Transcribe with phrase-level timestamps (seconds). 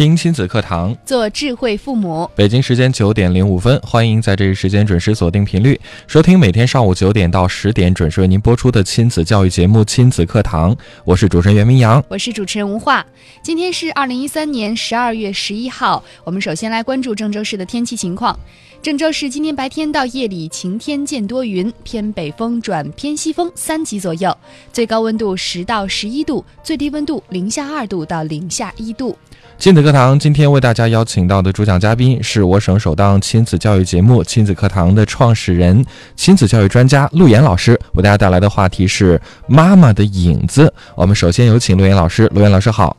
[0.00, 2.26] 听亲子课堂，做智慧父母。
[2.34, 10.74] 北京时间九点零五分，欢迎在这一时间准时锁定频率，收听每天上午九点到十点准时为您播出的亲子教育节目《亲子课堂》。
[11.04, 13.04] 我是主持人袁明阳，我是主持人吴化。
[13.42, 18.34] 今天是二零一三年十二月十一号，我们首先来关注郑州市的天气情况。
[18.80, 24.34] 郑州市今天白天到夜里晴天见多云，偏北风转偏西风三级左右，
[24.72, 29.14] 最高温度十到十一度，最低温度零下二度到零下一度。
[29.60, 35.84] 亲子课堂今天为大家邀请到的主讲嘉宾是我省首档亲子教育节目《亲子课堂》的创始人、
[36.16, 40.72] 亲子教育专家陆岩老师，为大家带来的话题是妈妈的影子。
[40.94, 42.96] 我们首先有请陆岩老师，陆岩老师好，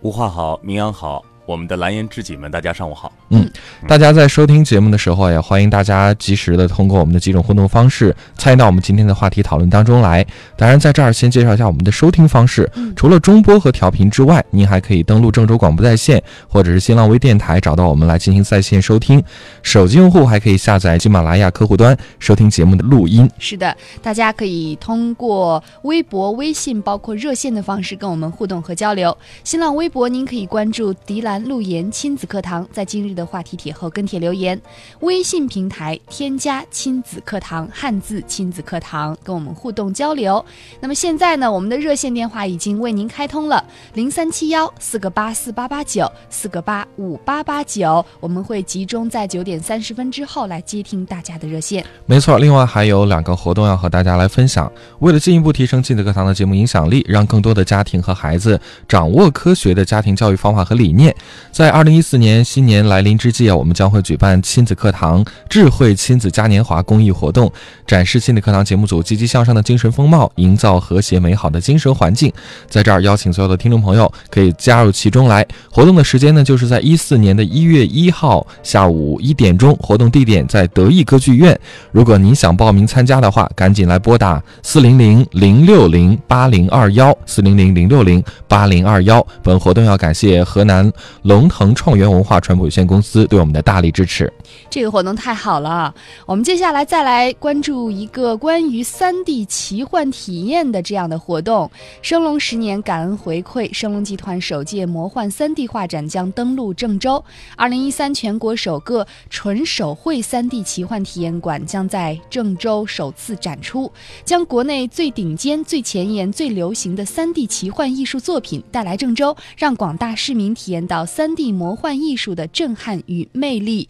[0.00, 1.22] 吴话好，明阳好。
[1.44, 3.12] 我们的蓝颜知己们，大家上午好。
[3.30, 3.48] 嗯，
[3.86, 10.24] 大家在收听节目的时候，也欢迎大家及时的通过我们的几种互动方式参与到我们今天的话题讨论当中来。
[10.56, 12.70] 当然，在这儿先介绍一下我们的收听方式。
[12.96, 19.22] 除了中波和调频之外，您还可以登录郑州广播在线或者是新浪微电台找到我们来进行在线收听。
[19.62, 23.30] 手机用户还可以下载喜马拉雅客户端收听节目的录音。
[23.38, 29.16] 是的，大家可以通过微博、微信，包括热线的方式跟我们互动和交流。
[29.44, 31.38] 新浪微博您可以关注迪兰。
[31.48, 34.60] 路言亲子课堂在今日的话题帖后跟帖留言，
[35.00, 40.44] 微信平台添加亲子课堂汉字亲子课堂跟我们互动交流。
[40.80, 43.62] 那么现在呢，我们的热线电话已经为您开通了，
[43.94, 51.84] 零三七幺四个八四八八九四个八五八八九，我们会集中在九点三十分之后来接听大家的热线。
[52.06, 54.70] 没错，另外还有两个活动要和大家来分享。
[55.00, 61.14] 为了进一步提升亲子课堂的节目影响力，让更多的家庭和孩子掌握科学的家庭教育方法和理念。
[61.50, 67.50] 在二零一四年新年来临临之际啊，我们将会举办亲子课堂智慧亲子嘉年华公益活动，
[67.86, 72.30] 展示亲子课堂节目组积极向上的精神风貌，营造和谐美好的精神环境。
[72.68, 75.46] 在这儿邀请所有的听众朋友可以加入其中来。
[75.70, 81.58] 活动的时间呢，就是在一四年的一月一号下午一点钟，活动地点在德意歌剧院。
[81.90, 89.26] 如果您想报名参加的话，赶紧来拨打四零零零六零八零二幺四零零零六零八零二幺。
[89.42, 90.92] 本活动要感谢河南。
[91.22, 94.32] 龙腾创源文化传播有限公公司对我们的大力支持，
[94.68, 95.94] 这个活动太好了。
[96.26, 101.70] 我们接下来再来关注一个关于三 D 奇幻体验的这样的活动。
[102.02, 107.24] 升龙十年感恩回馈，升龙集团首届魔幻三 D 画展将登陆郑州。
[107.56, 113.92] 二零一三全国首个纯手绘三 D 奇幻体验馆将在郑州首次展出，
[114.24, 121.06] 将国内最顶尖、最前沿、最流行的三 D 奇幻艺术作品带来郑州，让广大市民体验到。
[121.06, 123.88] 三 D 魔幻艺术的震撼与魅力，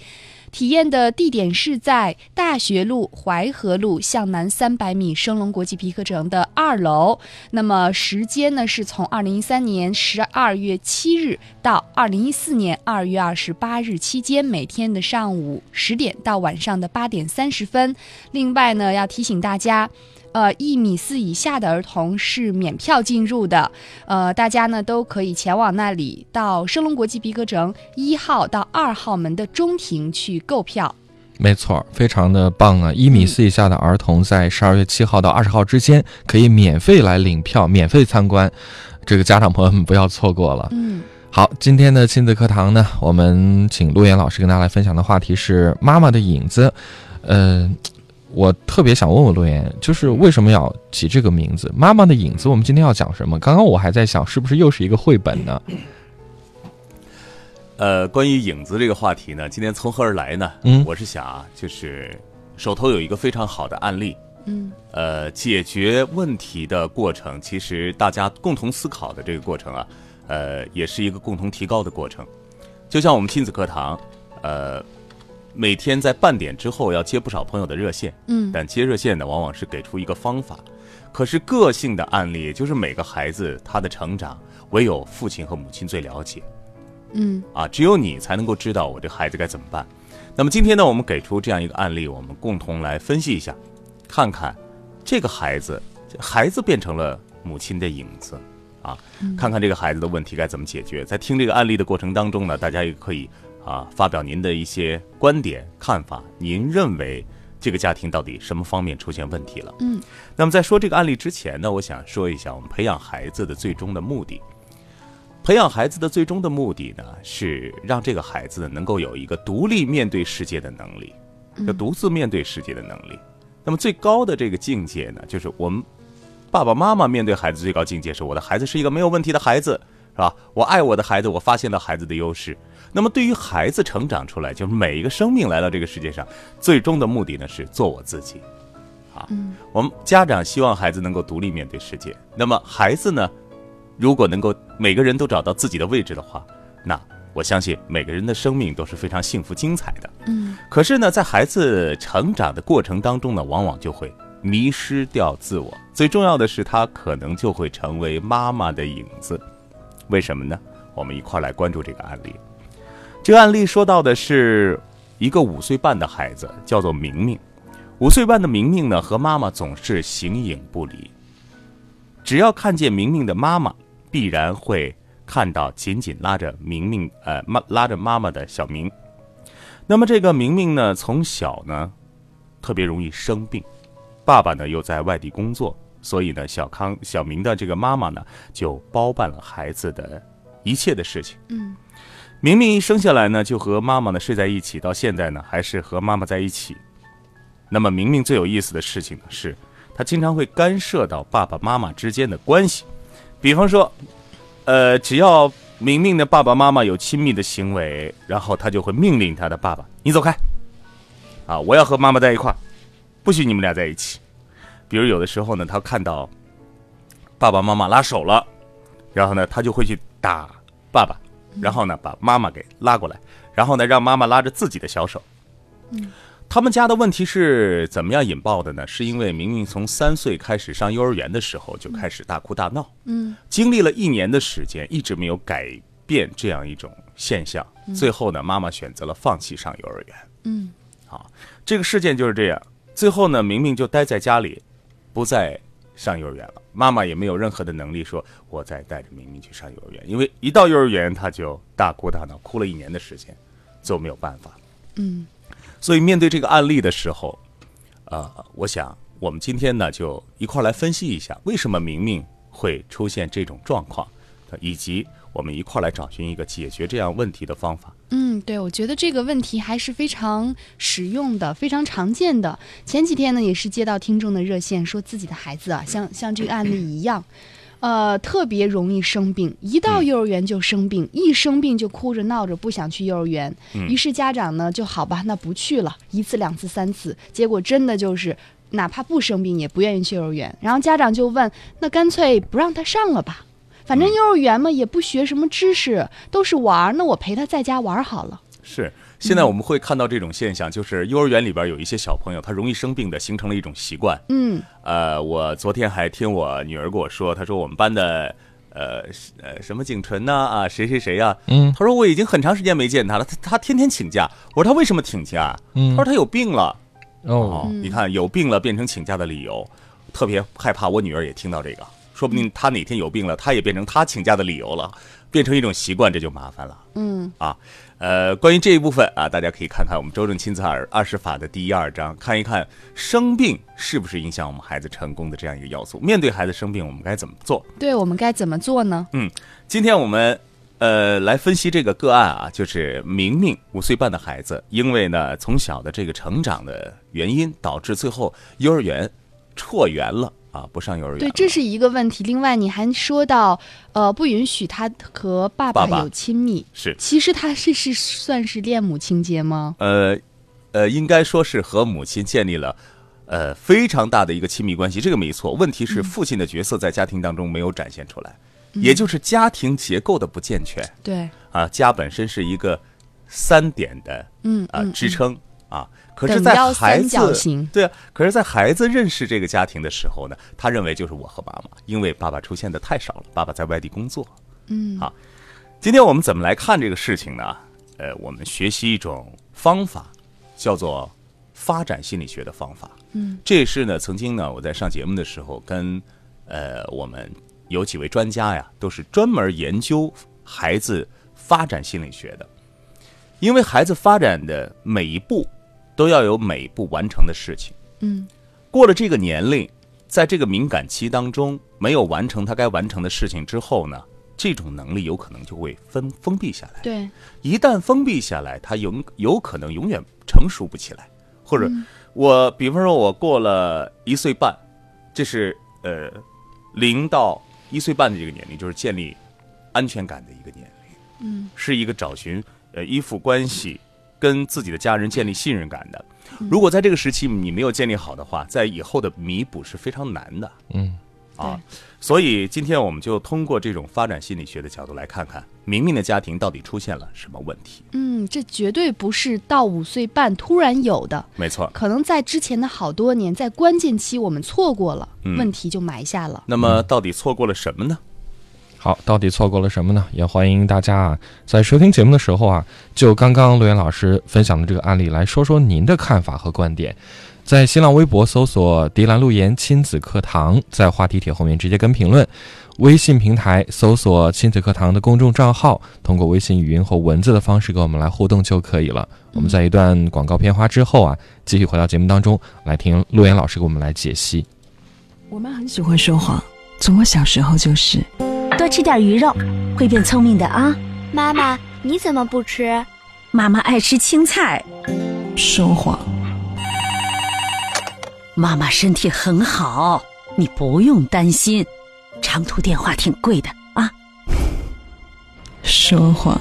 [0.50, 7.18] 体验的地点是在大学路淮河路向南三百米升龙国际皮革城的二楼。
[7.50, 17.94] 那么时间呢，是从二零一三年十二月七日到二零一四年二月二十八日期间，每天的上午十点到晚上的八点三十分。
[18.32, 19.90] 另外呢，要提醒大家。
[20.32, 23.70] 呃，一米四以下的儿童是免票进入的。
[24.06, 30.94] 呃，大家呢都可以前往那里，到升龙国际皮革城一号到二号门的中庭去购票。
[31.38, 32.92] 没错，非常的棒啊！
[32.92, 38.50] 一米四以下的儿童在十二月七号到二十号之间可以免费来领票，免费参观。
[39.06, 40.68] 这个家长朋友们不要错过了。
[40.72, 41.00] 嗯，
[41.30, 46.72] 好，今天的亲子课堂呢，我们请陆岩老师跟大家来分享的话题是妈妈的影子。
[47.22, 47.76] 嗯。
[48.30, 52.46] 我特别想问问陆岩，就是为什么要起这个名字“妈妈的影子”？
[52.50, 53.38] 我们今天要讲什么？
[53.38, 55.62] 刚刚我还在想，是不是又是一个绘本呢？
[57.78, 60.52] 呃，关于影子这个话题呢，今天从何而来呢？
[60.64, 62.14] 嗯，我是想啊，就是
[62.56, 64.14] 手头有一个非常好的案例，
[64.44, 69.86] 嗯，呃，解决问题的过程，其实大家共同思考的这个过程啊，
[70.26, 72.26] 呃，也是一个共同提高的过程。
[72.90, 73.98] 就像我们亲子课堂，
[74.42, 74.84] 呃。
[75.54, 80.58] 每天在半点之后要接不少朋友的热线，嗯，但接热线呢，往往是给出一个方法，
[81.12, 84.38] 可是个性的案例，就是每个孩子他的成长，
[84.70, 86.42] 唯有父亲和母亲最了解，
[87.14, 89.84] 嗯，啊，只有你才能够知道我这孩子该怎么办。
[90.36, 93.52] 那么今天呢，我们给出这样一个案例，我们共同来分析一下，
[94.06, 94.54] 看看
[95.04, 95.82] 这个孩子，
[96.20, 98.38] 孩子变成了母亲的影子，
[98.82, 98.96] 啊，
[99.36, 101.04] 看看这个孩子的问题该怎么解决。
[101.04, 103.28] 在听这个案例的过程当中呢，大家也可以。
[103.68, 106.24] 啊，发表您的一些观点看法。
[106.38, 107.22] 您认为
[107.60, 109.74] 这个家庭到底什么方面出现问题了？
[109.80, 110.00] 嗯，
[110.34, 114.40] 那么在说这个案例之前呢，我想说一下我们培养孩子的最终的目的。
[115.44, 121.12] 培养孩子的最终的目的呢，是让这个孩子呢能够有一个独立面对世界的能力，
[121.66, 123.18] 要独自面对世界的能力。
[123.64, 125.84] 那么最高的这个境界呢，就是我们
[126.50, 129.78] 爸爸妈妈面对孩子最高境界是我的孩子是一个没有问题的孩子，
[130.12, 130.34] 是吧？
[130.54, 132.56] 我爱我的孩子，我发现了孩子的优势。
[132.92, 136.26] 那么对于孩子成长出来，就是每一个生命来到这个世界上，
[136.60, 138.40] 最终的目的呢是做我自己。
[139.14, 139.26] 啊，
[139.72, 142.16] 我们家长希望孩子能够独立面对世界。
[142.36, 143.28] 那么孩子呢？
[143.96, 146.46] 如果能够每个人都找到自己的位置的话，
[146.84, 147.00] 那
[147.32, 150.10] 我相信每个人的生命都是非常幸福精彩的。
[150.26, 155.76] 嗯，可是呢，在孩子成长的过程当中呢，往往就会迷失掉自我。
[155.92, 159.40] 最重要的是，他可能就会成为妈妈的影子。
[160.10, 160.56] 为什么呢？
[160.94, 162.34] 我们一块来关注这个案例。
[163.28, 164.80] 这个案例说到的是
[165.18, 167.38] 一个五岁半的孩子，叫做明明。
[167.98, 171.10] 五岁半的明明呢，和妈妈总是形影不离。
[172.24, 173.70] 只要看见明明的妈妈。
[174.10, 174.96] 必然会
[175.26, 178.90] 看到紧紧拉着明明，呃，妈拉着妈妈的小明。
[179.86, 181.92] 那么这个明明呢，从小呢，
[182.62, 183.62] 特别容易生病，
[184.24, 190.22] 爸爸呢又在外地工作，所以呢，小康小明的这个妈妈呢，就包办了孩子的
[190.62, 191.36] 一切的事情。
[191.48, 191.76] 嗯，
[192.40, 196.76] 明明一生下来呢，就和妈妈呢睡在一起，到现在呢，还是和妈妈在一起。
[197.68, 199.56] 那么明明最有意思的事情呢，是
[199.94, 202.84] 他经常会干涉到爸爸妈妈之间的关系。
[203.40, 203.92] 比方说，
[204.66, 210.34] 呃，只要明明的爸爸妈妈有亲密的行为，然后他就会命令他的爸爸：“你走开，
[211.46, 212.56] 啊，我要和妈妈在一块儿，
[213.24, 214.20] 不许你们俩在一起。”
[214.88, 216.28] 比如有的时候呢，他看到
[217.36, 218.46] 爸爸妈妈拉手了，
[219.12, 220.48] 然后呢，他就会去打
[220.90, 221.14] 爸爸，
[221.60, 223.18] 然后呢，把妈妈给拉过来，
[223.54, 225.22] 然后呢，让妈妈拉着自己的小手。
[225.90, 226.10] 嗯。
[226.50, 228.86] 他们家的问题是怎么样引爆的呢？
[228.86, 237.66] 是因为明明从三岁开始上幼儿园的时候就开始大哭大闹，嗯，经历了一年的时间，一直没有改变这样一种现象。
[237.94, 240.16] 最后呢，妈妈选择了放弃上幼儿园。
[240.44, 240.72] 嗯，
[241.06, 241.30] 好，
[241.66, 242.58] 这个事件就是这样。
[242.94, 244.62] 最后呢，明明就待在家里，
[245.12, 245.60] 不再
[245.98, 246.62] 上幼儿园了。
[246.72, 253.36] 妈妈也没有任何的能力说我再带着明明去上幼儿园，因为一到幼儿园他就大哭大闹，哭了一年的时间，
[253.82, 254.52] 就没有办法。
[254.94, 255.26] 嗯。
[255.80, 257.38] 所以面对这个案例的时候，
[258.06, 264.06] 呃，我想我们今天呢就一块来分析一下，为什么明明会出现这种状况，
[264.60, 265.06] 以及
[265.38, 267.94] 我们一块儿来找寻一个解决这样问题的方法。
[268.10, 272.58] 嗯，对，我觉得这个问题还是非常实用的，非常常见的。
[272.84, 277.22] 前几天呢，也是接到听众的热线，说自己的孩子啊，像像这个案例一样。
[277.78, 283.54] 呃，特别容易生病，一到幼儿园就生病，一生病就哭着闹着不想去幼儿园。
[283.88, 288.36] 于是家长呢就好吧，那不去了，一次两次三次，结果真的就是
[288.70, 290.52] 哪怕不生病也不愿意去幼儿园。
[290.60, 291.48] 然后家长就问，
[291.78, 293.46] 那干脆不让他上了吧，
[293.88, 298.40] 反正幼儿园嘛也不学什么知识，都是玩儿，那我陪他在家玩好了。
[298.62, 298.92] 是。
[299.18, 304.16] 现在我们会看到这种现象，就是幼儿园里边有一些小朋友，他容易生病的，形成了一种习惯。
[304.28, 308.32] 嗯，呃，我昨天还听我女儿跟我说，她说我们班的，
[308.70, 309.02] 呃，
[309.42, 310.32] 呃，什么景纯呢？
[310.32, 311.36] 啊，谁谁谁呀？
[311.48, 314.30] 嗯，她说我已经很长时间没见他了，他他天天请假。
[314.54, 315.56] 我说他为什么请假？
[315.74, 316.76] 嗯，他说他有病了。
[317.22, 319.68] 哦，你看有病了变成请假的理由，
[320.12, 321.84] 特别害怕我女儿也听到这个，
[322.18, 324.90] 说不定他哪天有病了，他也变成他请假的理由了，
[325.30, 326.76] 变成一种习惯，这就麻烦了。
[326.94, 327.56] 嗯，啊。
[327.98, 336.00] 呃，关于这一部分啊，大家可以看看我们周正亲子二二十法的第一二章，看一看生病是不是影响我们孩子成功的这样一个要素。
[336.00, 337.64] 面对孩子生病，我们该怎么做？
[337.78, 339.06] 对我们该怎么做呢？
[339.12, 339.30] 嗯，
[339.68, 340.38] 今天我们
[340.78, 349.08] 呃来分析这个个案啊，就是明明五岁半的孩子，因为呢从小的这个成长的原因，导致最后幼儿园
[349.54, 350.32] 辍园了。
[350.58, 351.20] 啊，不上幼儿园。
[351.20, 352.24] 对，这是一个问题。
[352.24, 353.60] 另外，你还说到，
[353.92, 356.66] 呃，不允许他和爸爸有亲密。
[356.72, 359.76] 是，其实他是是算是恋母情节吗？
[359.78, 360.18] 呃，
[360.72, 362.74] 呃，应该说是和母亲建立了，
[363.26, 365.00] 呃，非常大的一个亲密关系。
[365.00, 365.52] 这个没错。
[365.52, 368.36] 问题是父亲的角色在家庭当中没有展现出来，
[368.72, 370.84] 也就是家庭结构的不健全。
[371.04, 371.30] 对。
[371.52, 372.80] 啊，家本身是一个
[373.28, 375.38] 三点的，嗯啊支撑
[375.68, 375.88] 啊。
[376.18, 377.16] 可是，在孩子
[377.72, 384.26] 对啊，可是，在孩子认识这个家庭的时候呢，他认为就是我和妈妈，因为爸爸出现的太少了，爸爸在外地工作。
[384.66, 385.14] 嗯，好，
[385.80, 387.56] 今天我们怎么来看这个事情呢？
[387.98, 390.10] 呃，我们学习一种方法，
[390.56, 391.08] 叫做
[391.52, 392.90] 发展心理学的方法。
[393.12, 396.02] 嗯，这也是呢，曾经呢，我在上节目的时候，跟
[396.46, 397.30] 呃我们
[397.68, 401.06] 有几位专家呀，都是专门研究孩子
[401.36, 402.48] 发展心理学的。
[403.38, 405.46] 因为孩子发展的每一步
[405.98, 407.74] 都要有每一步完成的事情。
[407.98, 408.24] 嗯
[408.70, 409.68] 过了这个年龄，
[410.06, 414.00] 在这个敏感期当中没有完成他该完成的事情之后呢，
[414.36, 416.80] 这种能力有可能就会封封闭下来。
[416.82, 417.10] 对，
[417.42, 421.08] 一旦封闭下来，他有有可能永远成熟不起来。
[421.42, 421.68] 或者
[422.12, 424.56] 我比方说，我过了一岁半，
[425.12, 426.08] 这是呃
[426.74, 429.16] 零到一岁半的这个年龄，就是建立
[429.72, 430.96] 安全感的一个年龄。
[431.20, 433.80] 嗯，是一个找寻呃依附关系，
[434.18, 436.04] 跟自己的家人建立信任感的。
[436.50, 440.50] 如果在这个时期你没有建立好的话，在以后的弥补是非常难的。
[440.74, 440.96] 嗯
[441.36, 441.56] 啊，
[442.00, 447.84] 所以今天我们就通过这种发展心理学的角度来看看明明的家庭到底出现了什么问题。
[447.92, 451.70] 嗯，这绝对不是到五岁半突然有的，没错。
[451.72, 456.42] 可能在之前的好多年，在关键期我们错过了，嗯问题就埋下了。
[456.46, 457.96] 那么到底错过了什么呢？
[458.78, 460.06] 好，到底错过了什么呢？
[460.12, 466.94] 也欢迎大家啊，在收听节目的时候啊，就刚刚陆岩老师分享的这个案例来说说您的看法和观点。
[467.44, 472.22] 在新浪微博搜索“迪兰路言亲子课堂”，在话题帖后面直接跟评论；
[472.76, 479.08] 微信平台搜索“亲子课堂”的公众账号，通过微信语音或文字的方式跟我们来互动就可以了。
[479.32, 481.16] 我们在一段广告片花之后啊，
[481.46, 484.44] 继续回到节目当中来听陆岩老师给我们来解析。
[485.30, 486.42] 我妈很喜欢说谎，
[486.80, 487.98] 从我小时候就是。
[488.68, 489.34] 多吃点鱼肉，
[489.78, 490.76] 会变聪明的啊！
[491.10, 492.84] 妈妈，你怎么不吃？
[493.30, 494.62] 妈妈爱吃青菜，
[495.34, 495.98] 说谎，
[498.34, 500.02] 妈妈身体很好，
[500.36, 501.64] 你不用担心。
[502.20, 503.90] 长途电话挺贵的啊！
[505.62, 506.38] 说谎。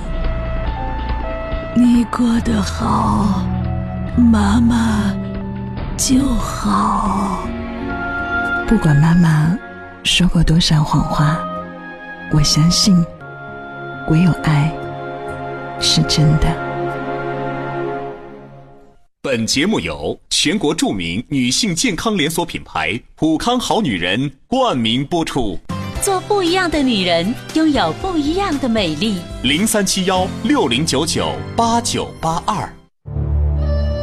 [1.78, 3.42] 你过得好，
[4.18, 5.16] 妈妈
[5.96, 7.48] 就好。
[8.68, 9.58] 不管妈妈
[10.04, 11.40] 说过多少谎话，
[12.30, 12.94] 我相信，
[14.10, 14.70] 唯有爱
[15.80, 16.68] 是真的。
[19.22, 25.58] 本节目由全国著名女性健康连锁品牌普康好女人冠名播出。
[26.02, 29.16] 做不一样的女人，拥有不一样的美丽。
[29.44, 32.70] 零三七幺六零九九八九八二，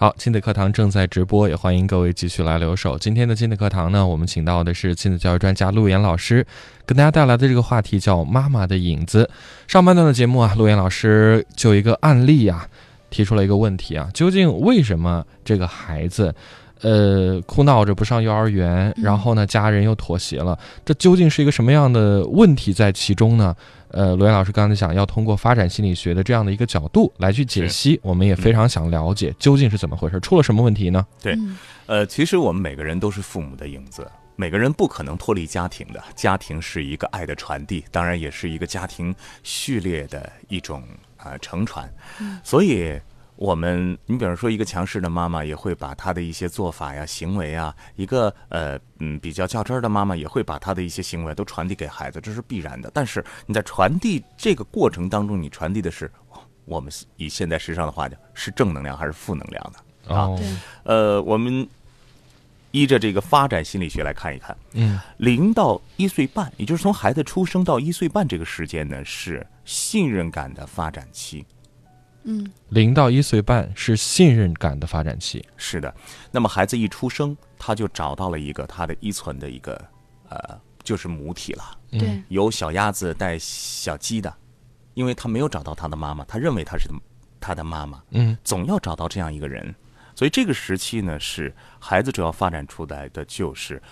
[0.00, 2.98] 好，亲子课堂正在直播，也欢迎各位继续来留守。
[2.98, 6.46] 今天的亲子课堂呢，我们请到的是亲子教育专家陆岩老师，
[6.86, 9.28] 跟大家带来的这个话题叫“妈妈的影子”。
[9.68, 12.66] 上半段的节目啊，陆岩老师就一个案例啊，
[13.10, 16.34] 提出了一个问题啊，究竟为什么这个孩子，
[16.80, 23.54] 呃，哭闹着不上幼儿园，然后呢，家人又妥协了，这究竟是一个什么样的问题在其中呢？
[23.90, 31.04] 呃，罗岩老师刚才讲要通过发展心理学的这样的一个角度来去解析，我们也非常想了解究竟是怎么回事，出了什么问题呢？
[31.20, 31.36] 对，
[31.86, 36.02] 呃，其实我们每个人都是父母的影子，每个人不可能脱离家庭的。
[36.14, 40.82] 家庭是一个爱的传递，当然也是一个家庭序列的一种
[41.16, 41.92] 啊、呃承传。
[42.44, 43.00] 所以，
[43.40, 52.90] 我们你比如说，一个强势的妈妈也会把她的一些做法呀、行为啊，一个呃嗯比较较真儿的妈妈也会把她的一些行为都传递给孩子，这是必然的。
[52.92, 56.12] 但是你在传递这个过程当中，你传递的是
[56.66, 60.14] 我们以现在时尚的话讲，是正能量还是负能量的？
[60.14, 60.38] 啊哦，
[60.82, 61.66] 呃，我们
[62.72, 71.42] 依着这个发展心理学来看一看，嗯零到一岁半，也就是从孩子出生到一岁半这个时间呢，是信任感的发展期。
[72.24, 72.50] 嗯。
[72.68, 75.44] 零到一岁半是信任感的发展期。
[75.56, 75.94] 是的，
[76.30, 79.80] 那么孩子一出生，他就找到了一个他的依存的一个
[80.28, 84.32] 呃，就是母体了，对，有小鸭子带小鸡的，
[84.94, 86.88] 因为他没有找到他的妈妈，他认为他是
[87.40, 88.36] 他的妈妈，嗯。
[88.44, 89.74] 总要找到这样一个人，
[90.14, 93.82] 所以这个时期呢，是孩子主要发展出来的就是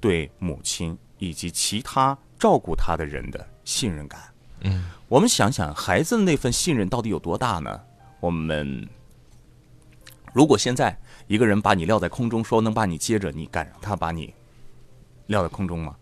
[0.00, 4.20] 对母亲以及其他照顾他的人的信任感。
[4.64, 7.80] 嗯我们想想，孩子的那份信任到底有多大呢？
[8.20, 8.88] 我们
[10.32, 14.32] 如果现在一个人把你撂在空中，说能把你接着，你敢让他把你
[15.26, 15.94] 撂在空中吗？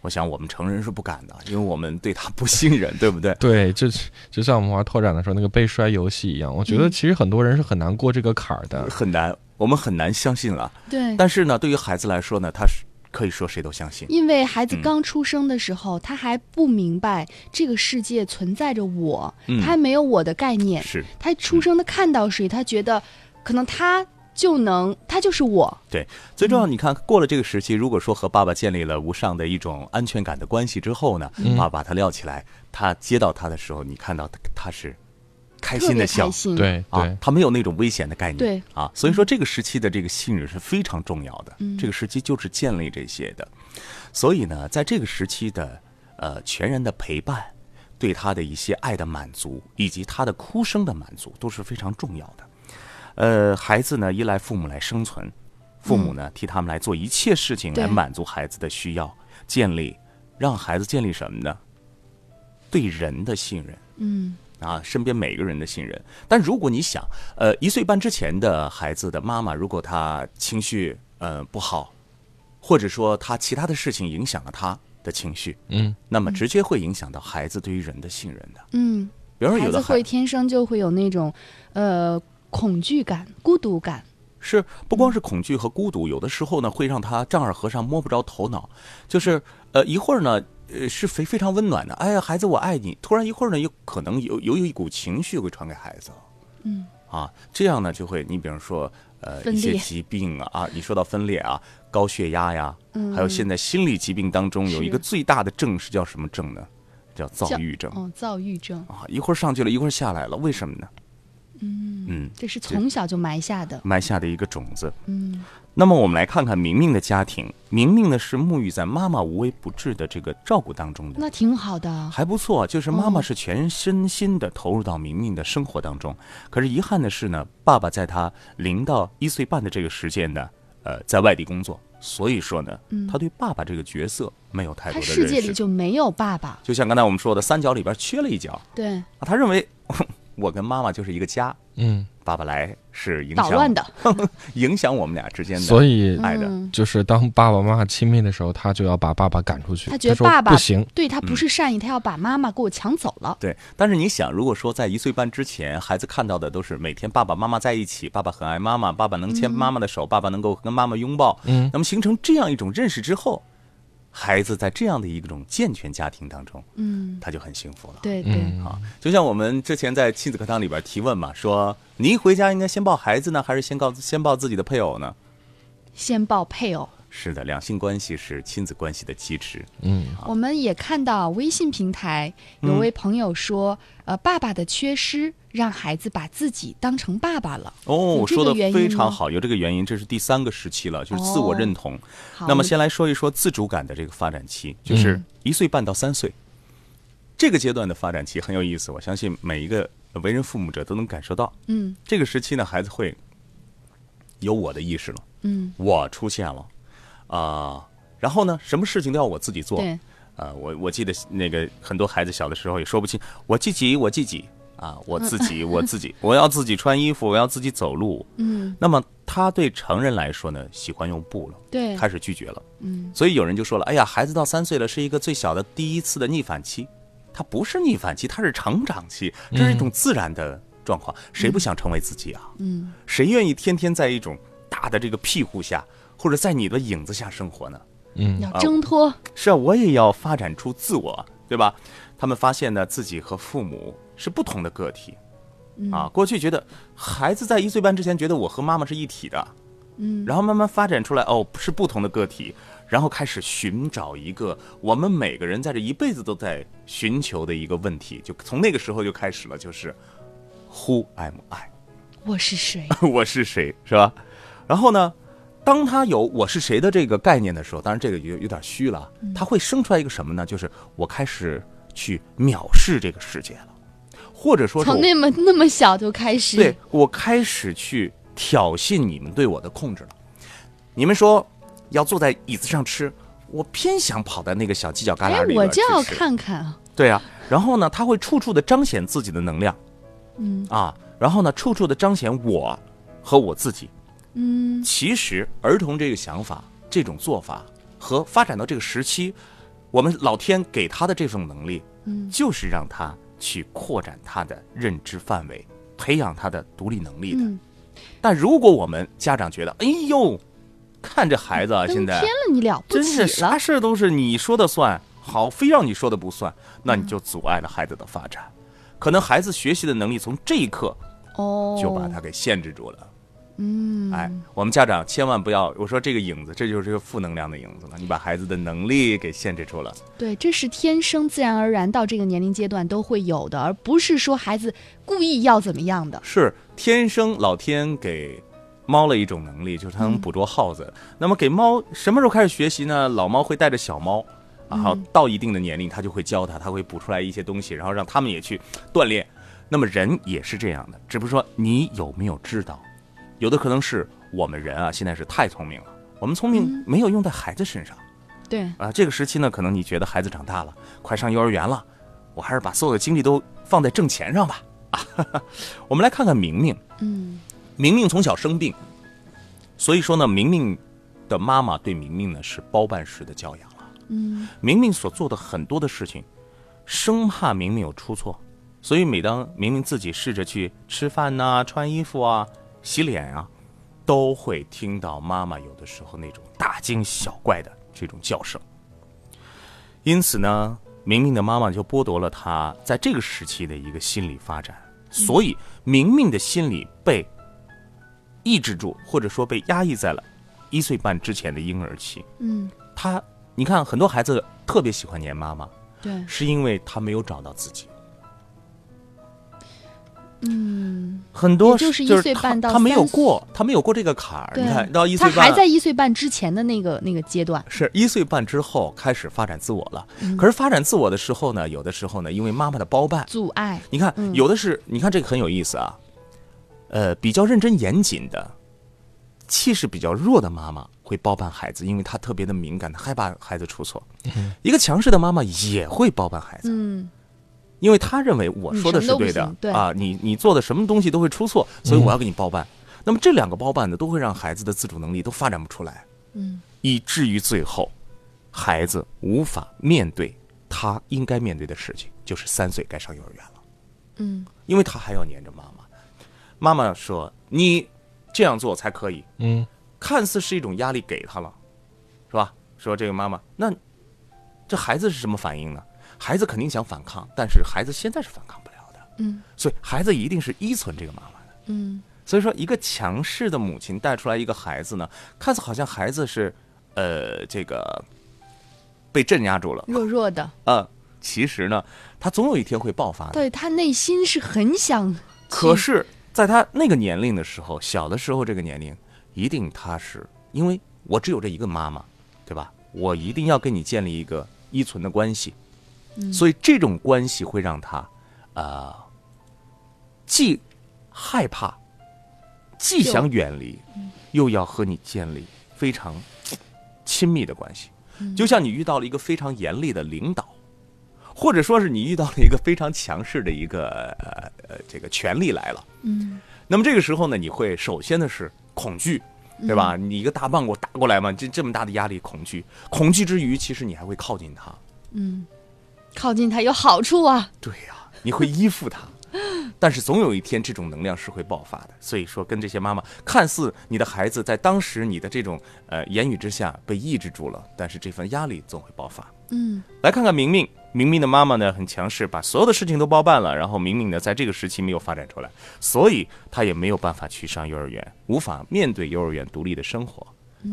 [0.00, 3.34] 我想我们成人是不敢的，因为我们对他不信任， 对不对？
[3.34, 3.86] 对，就
[4.30, 8.88] 就像我们玩拓展的时候那个被摔游戏一样，我觉得其实很多人是很难过这个坎儿的。
[8.90, 10.72] 很难，我们很难相信了。
[10.88, 11.14] 对。
[11.16, 14.06] 但是呢，对于孩子来说呢，他是可以说谁都相信。
[14.10, 20.82] 因为孩子嗯刚出生的时候，他还不明白这个世界存在着我，嗯他还没有我的概念。
[20.82, 23.02] 是，他出生的看到谁，他觉得
[23.42, 25.76] 可能他就能，他就是我。
[25.90, 34.94] 对，最重要，你看过了这个时期，如果说和爸爸建立了无上的一种安全感的关系之后呢，爸爸把他撂起来，他接到他的时候，你看到他他是
[35.60, 36.30] 开心的笑。
[36.56, 38.62] 对对，，啊他没有那种危险的概念，对。
[38.74, 41.76] 啊，所以说这个时期的这个信任是非常重要的，嗯。
[41.78, 43.46] 这个时期就是建立这些的，
[44.12, 45.80] 所以呢，在这个时期的
[46.16, 47.44] 呃全然的陪伴，
[47.98, 52.44] 对他的一些爱的满足，以及他的哭声的满足，都是非常重要的。
[53.16, 55.30] 呃，孩子呢依赖父母来生存，
[55.80, 59.14] 父母呢、替他们来做一切事情来满足孩子的需要，
[59.46, 59.96] 建立
[60.38, 61.56] 让孩子建立什么呢？
[62.70, 63.78] 对人的信任。
[63.96, 66.00] 嗯，啊，身边每个人的信任。
[66.28, 67.04] 但如果你想，
[67.36, 71.92] 呃，一岁半之前的孩子的妈妈，如果她情绪呃不好，
[72.60, 78.60] 或者说她其他的事情影响了她的情绪，嗯，那么直接会影响到孩子对于人的信任的。
[78.72, 81.32] 嗯，比如说有的孩子会天生就会有那种
[81.72, 84.04] 呃恐惧感、孤独感。
[84.42, 88.70] 是不光是恐惧和孤独，有的时候呢会让他丈二和尚摸不着头脑，
[89.06, 96.10] 就是呃一会儿呢呃是非非常温暖的，哎呀孩子我爱你，突然一会儿呢有可能有有有一股情绪会传给孩子，
[96.62, 96.86] 嗯。
[97.08, 101.60] 啊这样呢就会你比如说呃一些疾病啊啊你说到分裂啊
[101.90, 103.12] 高血压呀，嗯。
[103.14, 106.64] 还有现在心理疾病当中有一个最大的症是叫什么症呢？
[107.14, 107.90] 叫躁郁症。
[107.96, 110.88] 哦，躁郁症，啊一会儿上去了一会儿下来了，为什么呢？
[111.62, 113.78] 嗯这是从小就埋下的。
[113.84, 114.90] 埋下的一个种子。
[115.06, 122.10] 嗯那么我们来看看明明的家庭，明明呢是沐浴在妈妈无微不至的这个照顾当中的，那挺好的。
[122.10, 122.66] 还不错。
[122.66, 126.14] 就是妈妈哦是全身心的投入到明明的生活当中。
[126.50, 130.48] 可是遗憾的是呢，爸爸在他零到一岁半的这个时间呢，
[130.82, 132.78] 呃，在外地工作，所以说呢，
[133.10, 135.22] 他对爸爸这个角色没有太多的认识。
[135.22, 136.58] 世界里就没有爸爸。
[136.62, 139.66] 就像刚才我们说的，三角里边缺了一角对，啊，他认为
[140.36, 143.84] 我跟妈妈就是一个家，嗯，爸爸来是影响捣乱的。
[144.54, 145.62] 影响我们俩之间的。
[145.62, 149.90] 所以爱的嗯就是当爸爸妈妈亲密的时候，他就要把爸爸赶出去。
[149.90, 153.36] 他觉得爸爸不行，对他不是善意，他要把妈妈给我抢走了。
[153.40, 163.42] 对，但是你想，如果说在一岁半之前，孩子看到的都是每天爸爸妈妈在一起，爸爸很爱妈妈，爸爸能牵妈妈的手，爸爸能够跟妈妈拥抱，嗯那么形成这样一种认识之后，
[164.10, 168.00] 孩子在这样的一种健全家庭当中，嗯，他就很幸福了。
[168.02, 175.14] 对对，嗯啊，就像我们之前在亲子课堂里边提问嘛，说您回家应该先抱孩子呢，还是先告先抱自己的配偶呢？
[175.94, 176.88] 先抱配偶。
[177.10, 179.64] 是的，两性关系是亲子关系的基石。
[179.82, 180.06] 嗯。
[180.26, 187.72] 我们也看到微信平台有位朋友说，呃，爸爸的缺失让孩子把自己当成爸爸了。
[187.84, 191.98] 哦说的非常好，有这个原因，这是第三个时期了，就是自我哦认同。
[192.34, 196.32] 好，那么先来说一说自主感的这个发展期，就是嗯一岁半到三岁，
[197.36, 198.92] 这个阶段的发展期很有意思。
[198.92, 199.88] 我相信每一个
[200.22, 201.96] 为人父母者都能感受到，嗯。
[202.04, 203.16] 这个时期呢，孩子会
[204.38, 206.64] 有我的意识了，嗯，我出现了，
[207.30, 207.86] 啊、
[208.18, 209.78] 然后呢，什么事情都要我自己做。
[209.78, 209.98] 对，
[210.36, 214.44] 啊，我我记得那个很多孩子小的时候也说不清，我自己我自己
[214.76, 218.26] 啊，我自己我自己， 我要自己穿衣服，我要自己走路。
[218.36, 222.60] 嗯那么他对成人来说呢，喜欢用布了，对，开始拒绝了。
[222.80, 226.88] 嗯所以有人就说了，哎呀，孩子到三岁了，是一个最小的第一次的逆反期，
[227.32, 231.14] 他不是逆反期，他是成长期，这是一种自然的状况。
[231.32, 232.50] 谁不想成为自己啊？
[232.58, 234.36] 嗯谁愿意天天在一种
[234.68, 235.84] 大的这个庇护下，
[236.20, 237.80] 或者在你的影子下生活呢？
[238.16, 239.10] 嗯要挣脱。
[239.34, 241.74] 是啊，我也要发展出自我，对吧？
[242.18, 245.14] 他们发现呢，自己和父母是不同的个体，
[245.78, 246.62] 嗯啊，过去觉得
[246.94, 249.48] 孩子在一岁半之前觉得我和妈妈是一体的，
[249.96, 252.54] 嗯，然后慢慢发展出来，哦，是不同的个体，
[252.86, 259.96] 然后开始寻找一个我们每个人在这一辈子都在寻求的一个问题，就从那个时候就开始了，就是
[260.70, 261.70] Who am I？
[262.26, 262.86] 我是谁？
[263.00, 264.12] 我是谁，是吧？
[264.66, 265.10] 然后呢，
[265.70, 270.44] 当他有我是谁的这个概念的时候，当然这个有有点虚了，他会生出来一个什么呢？
[270.44, 271.62] 就是我开始
[271.94, 273.68] 去藐视这个世界了，
[274.34, 276.56] 或者说从那么那么小就开始。
[276.56, 280.08] 对我开始去挑衅你们对我的控制了。
[280.92, 281.46] 你们说
[281.90, 283.12] 要坐在椅子上吃，
[283.52, 286.02] 我偏想跑在那个小犄角旮哎旯里，边我就要。
[286.02, 286.76] 看看啊。
[286.96, 289.72] 对啊，然后呢，他会处处的彰显自己的能量
[290.38, 292.76] 嗯啊，然后呢，处处的彰显我
[293.22, 293.88] 和我自己。
[294.34, 297.64] 嗯其实儿童这个想法、这种做法
[297.98, 299.34] 和发展到这个时期，
[299.90, 305.66] 我们老天给他的这种能力，嗯就是让他去扩展他的认知范围，
[305.96, 307.42] 培养他的独立能力的。
[307.42, 307.58] 嗯，
[308.20, 310.38] 但如果我们家长觉得，哎呦，
[311.02, 313.58] 看这孩子啊，现在天了，你了不真是啥。
[313.58, 318.44] 事都是你说的算，好，非让你说的不算，那你就阻碍了孩子的发展。
[318.98, 320.94] 可能孩子学习的能力从这一刻
[321.36, 323.09] 哦，就把他给限制住了。
[323.62, 329.94] 嗯，哎，我们家长千万不要，我说这个影子，这就是一个负能量的影子了，你把孩子的能力给限制住了。
[330.16, 336.18] 对，这是天生自然而然到这个年龄阶段都会有的，而不是说孩子故意要怎么样的。
[336.24, 338.42] 是天生老天给
[338.86, 340.90] 猫了一种能力，就是它能捕捉耗子。
[341.18, 343.10] 那么给猫什么时候开始学习呢？
[343.10, 344.24] 老猫会带着小猫，
[344.70, 348.58] 然后到一定的年龄，它就会教它，它会捕出来一些东西，然后让它们也去
[348.90, 349.26] 锻炼。
[349.68, 352.82] 那么人也是这样的，只不过说你有没有知道，
[353.40, 355.86] 有的可能是我们人啊，现在是太聪明了，
[356.20, 357.96] 我们聪明没有用在孩子身上
[358.48, 358.92] 对，啊。
[358.92, 360.72] 这个时期呢，可能你觉得孩子长大了，
[361.02, 361.82] 快上幼儿园了，
[362.34, 364.62] 我还是把所有的精力都放在挣钱上吧。
[364.90, 365.00] 啊，
[365.88, 366.76] 我们来看看明明。
[367.00, 367.40] 嗯
[367.76, 368.74] 明明从小生病，
[369.78, 370.78] 所以说呢，明明
[371.26, 373.76] 的妈妈对明明呢是包办式的教养了。
[374.08, 376.22] 嗯明明所做的很多的事情，
[376.84, 378.38] 生怕明明有出错，
[378.82, 382.46] 所以每当明明自己试着去吃饭呐、穿衣服啊、
[382.82, 383.48] 洗脸啊，
[384.04, 388.60] 都会听到妈妈有的时候那种大惊小怪的这种叫声。
[390.02, 394.74] 因此呢，明明的妈妈就剥夺了她在这个时期的一个心理发展，
[395.10, 397.26] 所以明明的心理被
[398.42, 400.24] 抑制住，或者说被压抑在了
[400.70, 402.24] 一岁半之前的婴儿期。
[402.38, 403.22] 嗯，他，
[403.54, 405.68] 你看很多孩子特别喜欢黏妈妈，
[406.00, 407.86] 对，是因为他没有找到自己。
[410.42, 414.50] 嗯，很多就是一岁他半到他没有过，他没有过这个坎儿。
[414.54, 417.64] 对，你看到一他岁半，还在一岁半之前的那个那个阶段。
[417.68, 420.06] 是一岁半之后开始发展自我了。
[420.20, 425.96] 嗯可是发展自我的时候呢，有的时候呢，因为妈妈的包办，阻碍，你看嗯有的是，你看这个很有意思啊。
[426.88, 428.50] 呃，比较认真严谨的，
[429.46, 434.02] 气势比较弱的妈妈会包办孩子，因为她特别的敏感，她害怕孩子出错。
[434.62, 437.08] 一个强势的妈妈也会包办孩子，嗯
[437.80, 442.66] 因为他认为我说的是对的对啊，你你做的什么东西都会出错，所以我要给你包办。
[443.02, 447.90] 那么这两个包办呢，都会让孩子的自主能力都发展不出来，嗯以至于最后，
[448.50, 450.34] 孩子无法面对
[450.68, 453.62] 他应该面对的事情，就是三岁该上幼儿园了。
[454.16, 455.84] 嗯因为他还要黏着妈妈。
[456.58, 457.88] 妈妈说：“你
[458.34, 459.24] 这样做才可以。
[459.38, 459.66] 嗯，”
[459.98, 461.50] 看似是一种压力给他了，
[462.28, 462.52] 是吧？
[462.76, 463.72] 说这个妈妈，那
[464.68, 465.82] 这孩子是什么反应呢？
[466.20, 469.42] 孩子肯定想反抗，但是孩子现在是反抗不了的，嗯。
[469.56, 471.56] 所以孩子一定是依存这个妈妈的。
[471.66, 472.02] 嗯。
[472.26, 476.54] 所以说，一个强势的母亲带出来一个孩子呢，看似好像孩子是，
[476.94, 478.04] 呃，这个
[479.10, 480.88] 被镇压住了，弱弱的，呃，
[481.20, 481.84] 其实呢，
[482.20, 483.32] 他总有一天会爆发的。
[483.32, 485.12] 对他内心是很想，
[485.48, 488.96] 可是，在他那个年龄的时候，小的时候这个年龄，
[489.34, 492.04] 一定他是因为我只有这一个妈妈，
[492.46, 492.72] 对吧？
[492.92, 495.52] 我一定要跟你建立一个依存的关系，
[496.32, 498.08] 所以这种关系会让他，
[498.54, 498.94] 呃，
[500.26, 500.60] 既
[501.08, 501.76] 害怕，
[502.78, 503.78] 既想远离，
[504.32, 505.44] 又要和你建立
[505.74, 506.14] 非常
[507.04, 507.90] 亲密的关系，
[508.36, 510.48] 就像你遇到了一个非常严厉的领导。
[511.32, 516.38] 或者说是你遇到了一个非常强势的一个呃呃这个权力来了，嗯。
[516.66, 519.22] 那么这个时候呢，你会首先的是恐惧，
[519.66, 519.96] 对吧？
[519.96, 524.74] 你一个大棒给我打过来嘛，这这么大的压力，恐惧，恐惧之余，其实你还会靠近他，
[525.12, 525.46] 嗯，
[526.14, 529.00] 靠近他有好处啊，对呀、你会依附他，
[529.78, 531.90] 但是总有一天这种能量是会爆发的。
[532.00, 539.26] 所以说，跟这些妈妈，看似你的孩子在当时你的这种呃言语之下被抑制住了，但是这份压力总会爆发。
[539.52, 550.26] 嗯来看看明明，明明的妈妈呢很强势，把所有的事情都包办了，然后明明呢在这个时期没有发展出来，所以她也没有办法去上幼儿园，无法面对幼儿园独立的生活。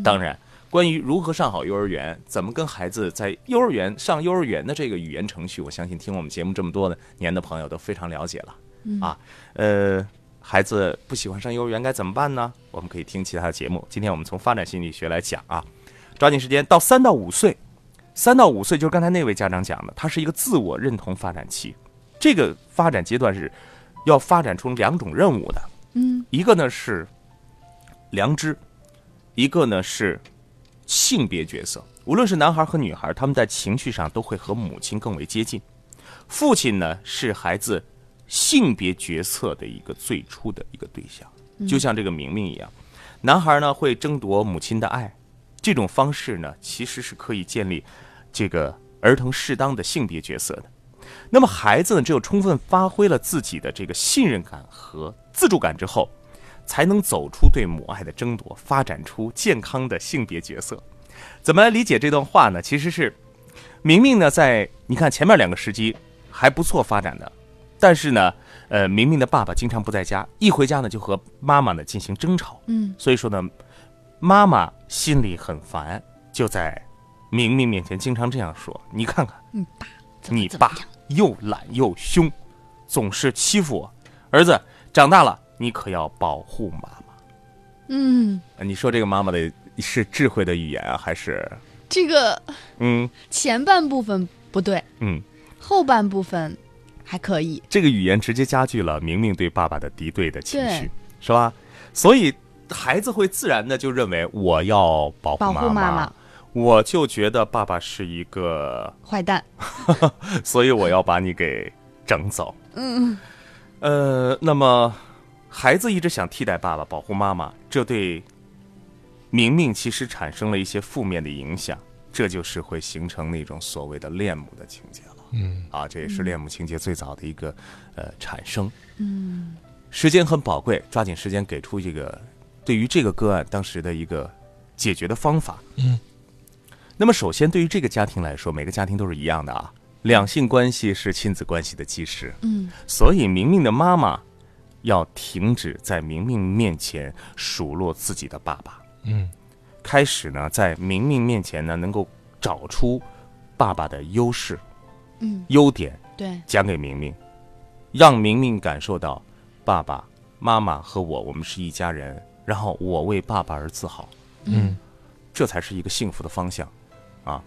[0.04, 0.38] 当然，
[0.70, 8.54] 关于如何上好幼儿园，怎么跟孩子在幼儿园上幼儿园的这个语言程序，我相信听我们节目这么多的年的朋友都非常了解了。
[9.00, 9.18] 啊，
[9.54, 10.06] 呃，
[10.40, 12.52] 孩子不喜欢上幼儿园该怎么办呢？
[12.70, 13.86] 我们可以听其他的节目。
[13.88, 15.64] 今天我们从发展心理学来讲啊，
[16.18, 17.56] 抓紧时间到三到五岁。
[18.14, 21.74] 三到五岁就是刚才那位家长讲的，他是一个自我认同发展期。
[22.18, 23.50] 这个发展阶段是
[24.04, 25.62] 要发展出两种任务的，
[25.94, 27.06] 嗯一个呢是
[28.10, 28.58] 良知，
[29.34, 30.20] 一个呢是
[30.88, 31.84] 性别角色。
[32.06, 35.60] 无论是男孩和女孩，他们在情绪上都会和母亲更为接近。
[36.26, 37.84] 父亲呢是孩子
[38.26, 41.30] 性别角色的一个最初的一个对象，
[41.68, 42.72] 就像这个明明一样，
[43.20, 45.14] 男孩呢会争夺母亲的爱，
[45.60, 47.84] 这种方式呢其实是可以建立
[48.32, 50.64] 这个儿童适当的性别角色的。
[51.28, 56.08] 那么孩子呢，只有充分发挥了自己的这个信任感和自主感之后，
[56.68, 60.80] 才能走出对母爱的争夺，发展出健康的性别角色。
[61.42, 62.60] 怎么来理解这段话呢？
[62.62, 63.12] 其实是
[63.82, 65.96] 明明呢，在你看前面两个时机
[66.30, 67.32] 还不错发展的，
[67.80, 68.32] 但是呢，
[68.68, 72.60] 呃，明明的爸爸经常不在家，一回家呢就和妈妈呢进行争吵。
[72.66, 73.42] 嗯所以说呢，
[74.20, 76.00] 妈妈心里很烦，
[76.32, 76.80] 就在
[77.30, 79.86] 明明面前经常这样说：“你看看，你爸
[80.28, 80.72] 你爸
[81.08, 82.30] 又懒又凶，
[82.86, 83.92] 总是欺负我。
[84.30, 84.60] 儿子
[84.92, 87.14] 长大了，你可要保护妈妈。
[87.88, 91.46] 嗯，呃你说这个妈妈的是智慧的语言啊，还是
[91.88, 92.40] 这个
[92.78, 95.20] 嗯前半部分不对，嗯？
[95.58, 96.56] 后半部分
[97.04, 97.62] 还可以。
[97.68, 100.90] 这个语言直接加剧了明明对爸爸的敌对的情绪，
[101.20, 101.52] 是吧？
[101.92, 102.32] 所以
[102.70, 106.12] 孩子会自然的就认为我要保护保护妈妈
[106.52, 109.44] 我就觉得爸爸是一个，坏蛋，
[110.44, 111.72] 所以我要把你给
[112.06, 112.54] 整走。
[112.74, 113.16] 嗯，
[113.80, 114.94] 呃，那么
[115.60, 118.22] 孩子一直想替代爸爸保护妈妈，这对
[119.28, 121.76] 明明其实产生了一些负面的影响，
[122.12, 125.16] 这就是会形成那种所谓的恋母的情节了。
[125.32, 127.52] 嗯啊，这也是恋母情节最早的一个
[127.96, 128.70] 呃产生。
[128.98, 129.56] 嗯，
[129.90, 132.20] 时间很宝贵，抓紧时间给出这个
[132.64, 134.30] 对于这个个案当时的一个
[134.76, 135.58] 解决的方法。
[135.74, 135.98] 嗯，
[136.96, 142.32] 那么首先对于这个家庭来说，每个家庭都是一样的啊，两性关系是亲子关系的基石。
[142.42, 144.20] 嗯，所以明明的妈妈
[144.82, 149.28] 要停止在明明面前数落自己的爸爸，嗯。
[149.82, 152.06] 开始呢在明明面前呢能够
[152.40, 153.00] 找出
[153.56, 154.58] 爸爸的优势、
[155.20, 157.14] 嗯，优点，对，讲给明明，
[157.92, 159.22] 让明明感受到
[159.64, 160.04] 爸爸
[160.38, 164.08] 妈妈和我我们是一家人，然后我为爸爸而自豪，
[164.44, 164.76] 嗯。
[165.32, 166.68] 这才是一个幸福的方向
[167.22, 167.40] 啊。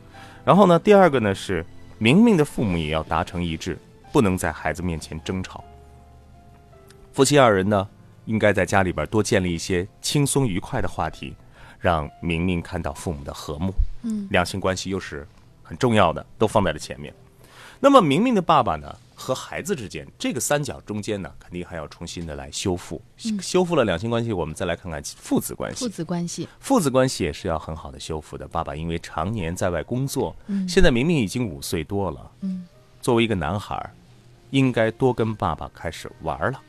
[0.46, 1.66] 然后呢，第二个呢是
[1.98, 3.78] 明明的父母也要达成一致，
[4.14, 5.62] 不能在孩子面前争吵。
[7.14, 7.88] 夫妻二人呢，
[8.26, 11.36] 应该在家里边多建立一些轻松愉快的话题，
[11.80, 13.74] 让明明看到父母的和睦。
[14.04, 15.28] 嗯，两性关系又是
[15.62, 17.14] 很重要的，都放在了前面。
[17.80, 23.02] 那么明明的爸爸呢和孩子之间这个三角中间呢，肯定还要重新的来修复。
[23.42, 25.90] 修复了两性关系，我们再来看看父子关系父。
[25.90, 28.48] 子关系，父子关系也是要很好的修复的。
[28.48, 32.66] 爸爸因为常年在外工作，嗯现在明明已经五岁多了，嗯，
[33.02, 33.92] 作为一个男孩儿，
[34.52, 36.62] 应该多跟爸爸开始玩儿了。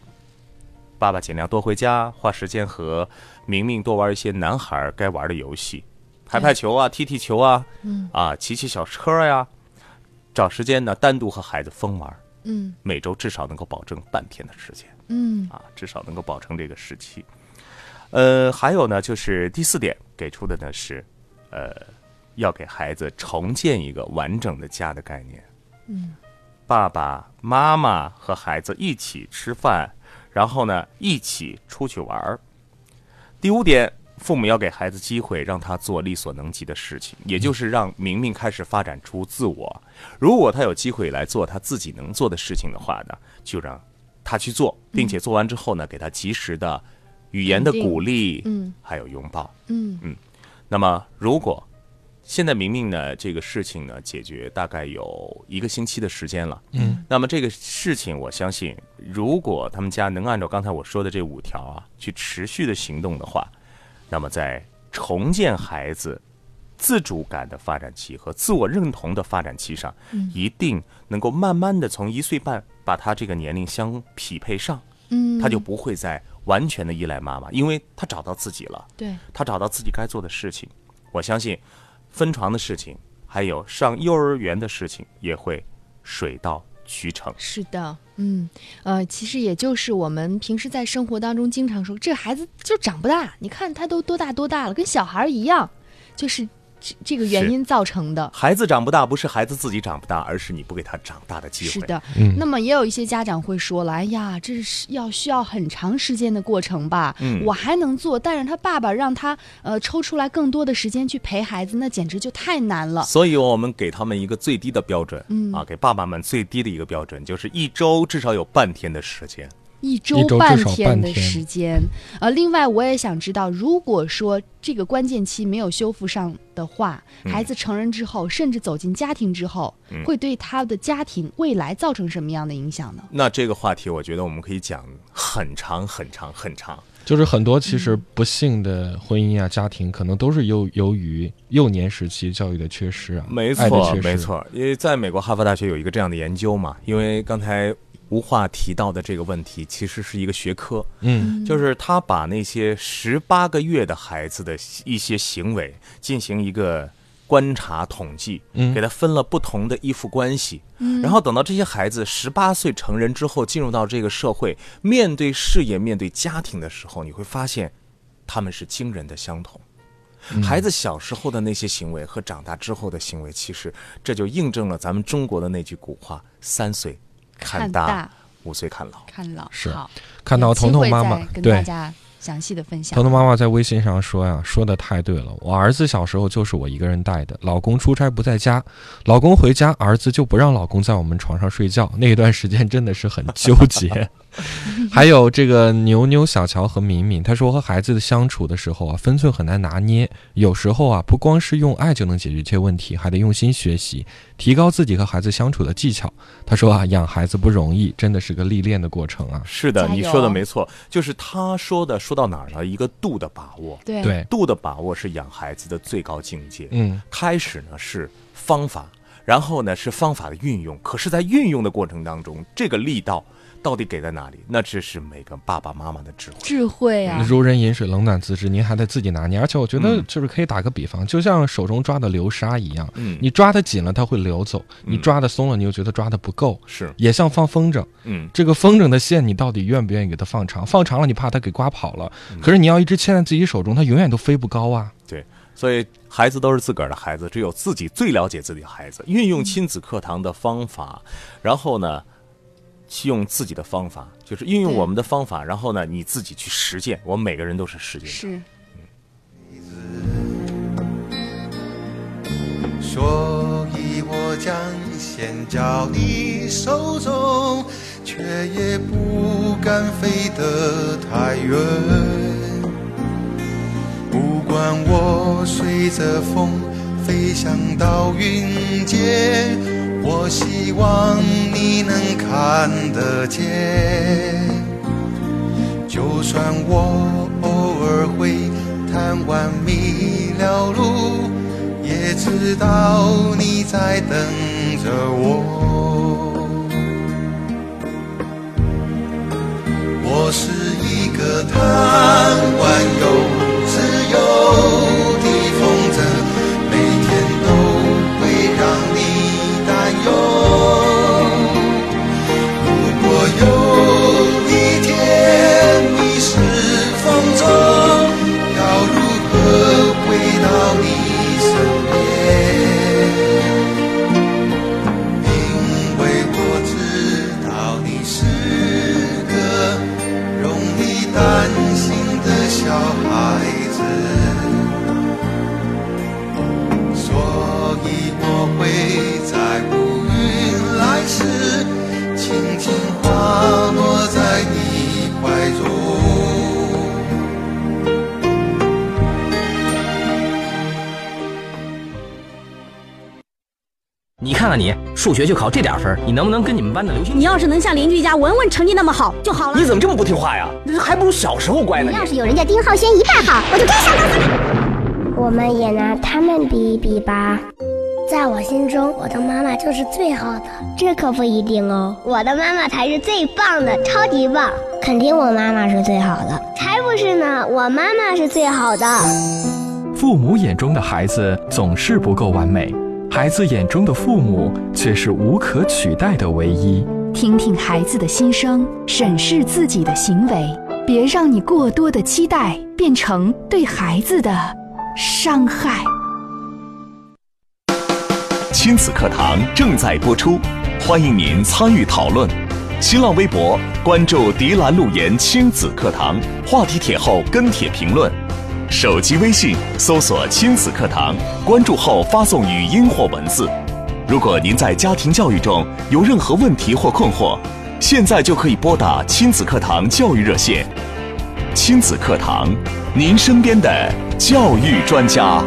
[1.02, 3.08] 爸爸尽量多回家，花时间和
[3.44, 5.82] 明明多玩一些男孩儿该玩的游戏，
[6.24, 9.44] 排排球啊，踢踢球啊，嗯啊，骑骑小车呀、
[10.32, 14.88] 找时间呢单独和孩子疯玩，嗯每周至少能够保证半天的时间。
[15.08, 17.24] 嗯啊，至少能够保证这个时期。
[18.10, 21.04] 呃，还有呢，就是第四点给出的呢是，
[21.50, 21.74] 呃，
[22.36, 25.42] 要给孩子重建一个完整的家的概念。
[25.88, 26.14] 嗯，
[26.64, 29.92] 爸爸妈妈和孩子一起吃饭，
[30.32, 32.40] 然后呢一起出去玩儿。
[33.40, 39.82] 第五点，父母要给孩子机会，让他做力所能及的事情，也就是让明明开始发展出自我。
[40.18, 43.80] 如果他有机会来做他自己能做的事情的话呢，就让
[44.22, 46.82] 他去做，并且做完之后呢，给他及时的
[47.32, 49.52] 语言的鼓励，嗯还有拥抱。
[49.66, 50.16] 嗯
[50.68, 51.62] 那么，如果
[52.32, 63.46] 现在明明呢这个事情呢解决大概有一个星期的时间了，嗯，那么这个事情我相信，如果他们家能按照刚才我说的这五条啊去持续的行动的话，
[64.08, 66.18] 那么在重建孩子
[66.78, 69.94] 自主感的发展期和自我认同的发展期上，
[70.32, 78.88] 一定能够慢慢的从一岁半把他这个年龄相匹配上，嗯，他就不会再完全的依赖妈妈，因为他找到自己了。
[78.96, 80.66] 对，他找到自己该做的事情，
[81.12, 81.58] 我相信
[82.12, 82.96] 分床的事情，
[83.26, 85.64] 还有上幼儿园的事情也会
[86.02, 87.32] 水到渠成。
[87.36, 88.48] 是的，嗯，
[88.82, 95.68] 呃，其实也就是我们平时在生活当中经常说，这孩子就长不大，你看他都多大多大了，跟小孩一样，
[96.14, 96.46] 就是
[96.82, 98.28] 这这个原因造成的。
[98.34, 101.70] 孩子长不大，不是孩子自己长不大，而是你不给他长大的机会。
[101.70, 107.14] 是，的，嗯那么也有一些家长会说了，哎呀，这是要需要很长时间的过程吧？
[107.20, 113.04] 嗯我还能做，但是他爸爸让他呃抽出来更多的时间去陪孩子，那简直就太难了。
[113.04, 119.48] 所以我们给他们一个最低的标准，嗯啊，给爸爸们最低的一个标准就是一周至少有半天的时间。
[119.82, 121.78] 一周半天的时间。
[122.20, 133.02] 呃，另外我也想知道，如果说这个关键期没有修复上的话，嗯孩子成人之后，甚至走进家庭之后，嗯会对他的家庭未来造成什么样的影响呢？
[133.10, 136.82] 那这个话题，我觉得我们可以讲很长很长很长。
[137.04, 144.16] 就是很多其实不幸的婚姻啊、家庭，可能都是由由于幼年时期教育的缺失啊，没错，没。
[144.16, 147.74] 错，因为在美国哈佛大学有一个这样的研究嘛，因为刚才
[148.12, 151.42] 吴话提到的这个问题，其实是一个学科，嗯。
[151.46, 156.90] 就是他把那些十八个月的孩子的一些行为进行一个
[157.26, 158.74] 观察统计，嗯。
[158.74, 161.00] 给他分了不同的依附关系，嗯。
[161.00, 167.72] 然后等到这些孩子十八岁成人之后，进入到这个社会，面对事业、面对家庭的时候，你会发现，
[168.26, 169.58] 他们是惊人的相同。
[170.42, 173.72] 孩子小时候的那些行为和长大之后的行为，其实
[174.04, 176.96] 这就印证了咱们中国的那句古话：“三岁
[177.44, 178.10] 看大，
[178.44, 178.98] 五岁看老。
[179.06, 179.90] 看老是好，
[180.24, 181.62] 看到彤彤妈妈再跟大。
[181.62, 183.02] 家详细的分享彤。
[183.02, 185.34] 彤妈妈在微信上说呀，说的太对了。
[185.40, 188.62] 我儿子小时候就是我一个人带的，老公出差不在家，
[189.06, 191.92] 老公回家，儿子就不让老公在我们床上睡觉。
[191.96, 193.88] 那段时间真的是很纠结。
[194.90, 206.12] 还有这个牛牛、小乔和敏敏，他说和孩子的相处的时候啊，分寸很难拿捏，有时候啊，不光是用爱就能解决这些问题，还得用心学习，提高自己和孩子相处的技巧。
[206.46, 209.42] 他说啊，养孩子不容易，真的是个历练的过程啊。
[209.44, 212.64] 是的，你说的没错，就是他说的，说到哪儿了？
[212.64, 216.68] 一个度的把握，对对，度的把握是养孩子的最高境界。
[216.70, 218.90] 嗯，开始呢是方法，
[219.24, 220.78] 然后呢是方法的运用。
[220.82, 223.24] 可是，在运用的过程当中，这个力道
[223.62, 224.38] 到底给在哪里？
[224.48, 226.36] 那这是每个爸爸妈妈的智慧。
[226.42, 229.38] 智慧啊，如人饮水，冷暖自知，您还得自己拿捏。
[229.38, 236.60] 而且我觉得嗯，就是可以打个比方，就像手中抓的流沙一样，嗯，你抓的紧了，它会流走；你嗯抓的松了，你又觉得抓的不够。
[236.66, 240.66] 是也像放风筝，嗯这个风筝的线，你到底愿不愿意给它放长？
[240.66, 242.10] 放长了，你怕它给刮跑了。
[242.32, 244.92] 嗯可是你要一直牵在自己手中，它永远都飞不高啊。
[245.06, 249.04] 对，所以孩子都是自个儿的孩子，只有自己最了解自己的孩子。
[249.06, 251.00] 运用亲子课堂的方法，
[251.40, 252.02] 然后呢，
[252.88, 257.00] 去用自己的方法，就是运用我们的方法，然后呢，你自己去实践。
[257.04, 258.14] 我们每个人都是实践者。
[258.14, 258.40] 是
[262.80, 264.54] 所以我将
[264.98, 267.64] 先交你手中，
[268.04, 272.61] 却也不敢飞得太远。
[274.12, 276.50] 不管我随着风
[277.02, 279.56] 飞翔到云间，
[280.02, 281.16] 我希望
[281.54, 283.40] 你能看得见。
[285.88, 287.48] 就算我偶
[287.80, 288.36] 尔会
[288.92, 291.30] 贪玩迷了路，
[291.82, 294.14] 也知道你在等
[294.84, 295.42] 着我。
[300.04, 300.50] 我是
[300.84, 301.56] 一个贪
[302.58, 302.62] 玩
[303.00, 303.04] 又
[304.12, 305.11] 自
[355.12, 357.14] 数学就考这点分，你能不能跟你们班的刘星？
[357.14, 359.58] 你要是能像邻居家文文成绩那么好就好了。
[359.58, 360.48] 你怎么这么不听话呀？
[360.80, 361.90] 还不如小时候乖呢。
[361.90, 365.14] 你要是有人家丁浩轩一半好，我就跟上当了。
[365.18, 367.38] 我们也拿他们比一比吧。
[368.10, 370.42] 在我心中，我的妈妈就是最好的，
[370.78, 371.94] 这可不一定哦。
[372.06, 374.48] 我的妈妈才是最棒的，超级棒！
[374.80, 378.86] 肯定我妈妈是最好的，才不是呢，我妈妈是最好的。
[379.94, 382.74] 父母眼中的孩子总是不够完美，
[383.14, 386.82] 孩子眼中的父母却是无可取代的唯一。
[387.12, 394.34] 听听孩子的心声，审视自己的行为，别让你过多的期待变成对孩子的
[394.96, 395.84] 伤害。
[398.50, 400.38] 亲子课堂正在播出，
[400.80, 402.26] 欢迎您参与讨论。
[402.80, 408.10] 新浪微博关注“迪兰路言亲子课堂”，话题帖后跟帖评论。
[408.72, 413.46] 手机微信搜索“亲子课堂”，关注后发送语音或文字。
[414.08, 417.38] 如果您在家庭教育中有任何问题或困惑，
[417.78, 420.66] 现在就可以拨打亲子课堂教育热线。
[421.52, 422.48] 亲子课堂，
[422.94, 425.44] 您身边的教育专家。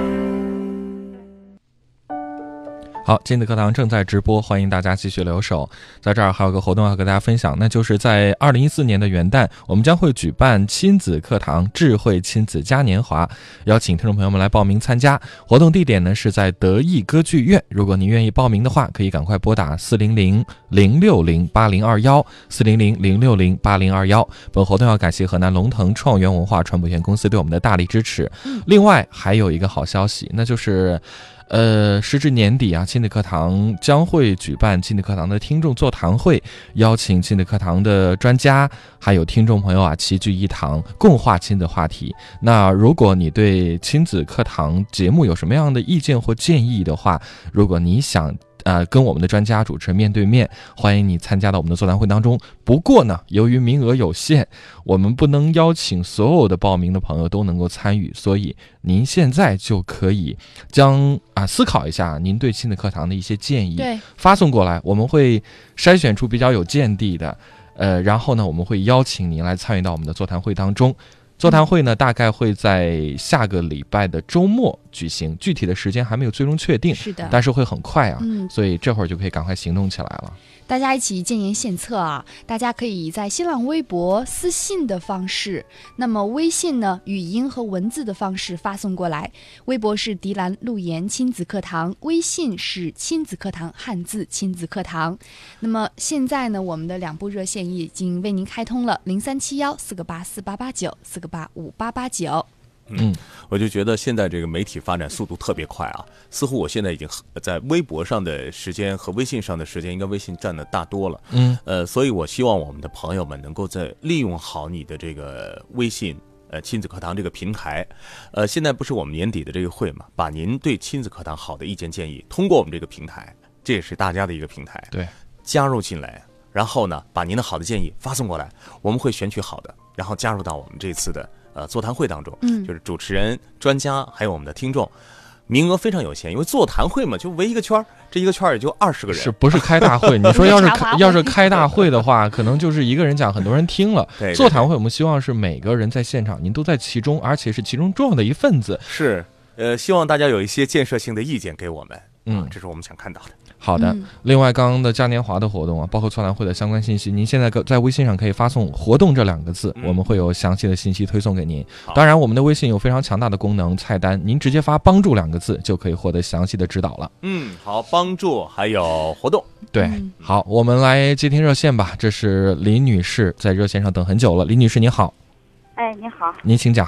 [3.08, 5.70] 好，亲子课堂正在直播，欢迎大家继续留守。
[6.02, 13.30] 在这儿还有个活动要跟大家分享，那就是在二零一四年的元旦，我们将会举办亲子课堂智慧亲子嘉年华，
[13.66, 15.22] 邀请听众朋友们来报名参加。
[15.48, 17.64] 活动地点呢是在德艺歌剧院。
[17.70, 24.28] 如果您愿意报名的话，可以赶快拨打四零零零六零八零二幺四零零零六零八零二幺。
[24.52, 28.32] 本活动要感谢河南龙腾创源文化传播有限公司对我们的大力支持。
[28.66, 31.00] 另外还有一个好消息，那就是。
[31.48, 36.42] 呃，时至年底啊，亲子课堂将会举办亲子课堂的听众座谈会，
[36.74, 38.70] 邀请亲子课堂的专家
[39.00, 42.14] 还有听众朋友啊齐聚一堂，共话亲子话题。
[42.42, 47.22] 那如果你对亲子课堂节目有什么样的意见或建议的话，
[47.52, 48.36] 如果你想。
[48.66, 52.38] 呃，跟我们的专家主持人面对面，欢迎你参加到我们的座谈会当中。
[52.64, 54.46] 不过呢，由于名额有限，
[54.84, 60.36] 我们不能邀请所有的报名的朋友都能够参与，所以您现在就可以
[60.72, 63.80] 将啊思考一下您对亲子课堂的一些建议，
[64.18, 65.42] 发送过来，我们会
[65.78, 67.38] 筛选出比较有见地的，
[67.76, 70.96] 呃，然后呢，我们会邀请您来参与到我们的座谈会当中。
[71.38, 80.34] 座谈会呢，大概会在下个礼拜的周末举行，具体的时间还没有最终确定，是的，但是会很快啊，嗯，所以这会儿就可以赶快行动起来了。
[80.68, 82.26] 大家一起建言献策啊！
[82.48, 85.64] 大家可以在新浪微博私信的方式，
[85.98, 89.32] 那么微信呢，语音和文字的方式发送过来。
[89.66, 95.16] 微博是迪兰路言亲子课堂，微信是亲子课堂汉字亲子课堂。
[95.60, 102.44] 那么现在呢，我们的两部热线已经为您开通了：零三七幺四个八四八八九四个八五八八九。
[102.88, 103.16] 嗯，
[103.50, 107.08] 我就觉得现在这个媒体发展速度特别快啊，似乎我现在已经
[107.42, 111.20] 在微博上的时间和微信上的时间，应该微信占的大多了。
[111.32, 116.16] 嗯，呃，所以我希望我们的朋友们能够在利用好你的这个微信
[116.50, 117.84] 呃亲子课堂这个平台，
[118.32, 125.08] 呃，现在不是我们年底的这个会嘛，把您对亲子课堂好的意见建议通过我们这个平台，这也是大家的一个平台，对，
[125.44, 128.48] 加入进来，然后呢，把您的好的建议发送过来，
[128.84, 131.28] 我们会选取好的，然后加入到我们这次的。
[131.56, 134.88] 呃，座谈会当中，嗯，就是主持人、专家还有我们的听众，
[135.48, 140.20] 名额非常有限，因为座谈会嘛，就围一个圈儿，这一个圈儿也就二十个人，是不是开大会？
[140.20, 144.06] 你说 要是要是开大会的话，可能就是一个人讲，很多人听了。
[144.20, 148.78] 对，座谈会我们希望是每个人在现场，您都在其中，而且是其中重要的一份子。
[148.86, 149.24] 是，
[149.56, 153.45] 呃，希望大家有一些建设性的意见给我们，嗯，这是我们想看到的。
[153.66, 161.66] 好的，另外刚刚的嘉年华的活动啊，包括座谈会的相关信息，您现在在微信上可以发送“活动”这两个字，我们会有详细的信息推送给您。
[161.96, 167.12] 当然，我们的微信有非常强大的功能，菜单您直接发“帮助”两个字就可以获得详细的指导了。
[167.24, 169.90] 嗯，好，帮助还有活动，对，
[170.22, 171.96] 好，我们来接听热线吧。
[171.98, 175.12] 这是李女士在热线上等很久了，李女士您好。
[175.74, 176.88] 哎，你好，您请讲。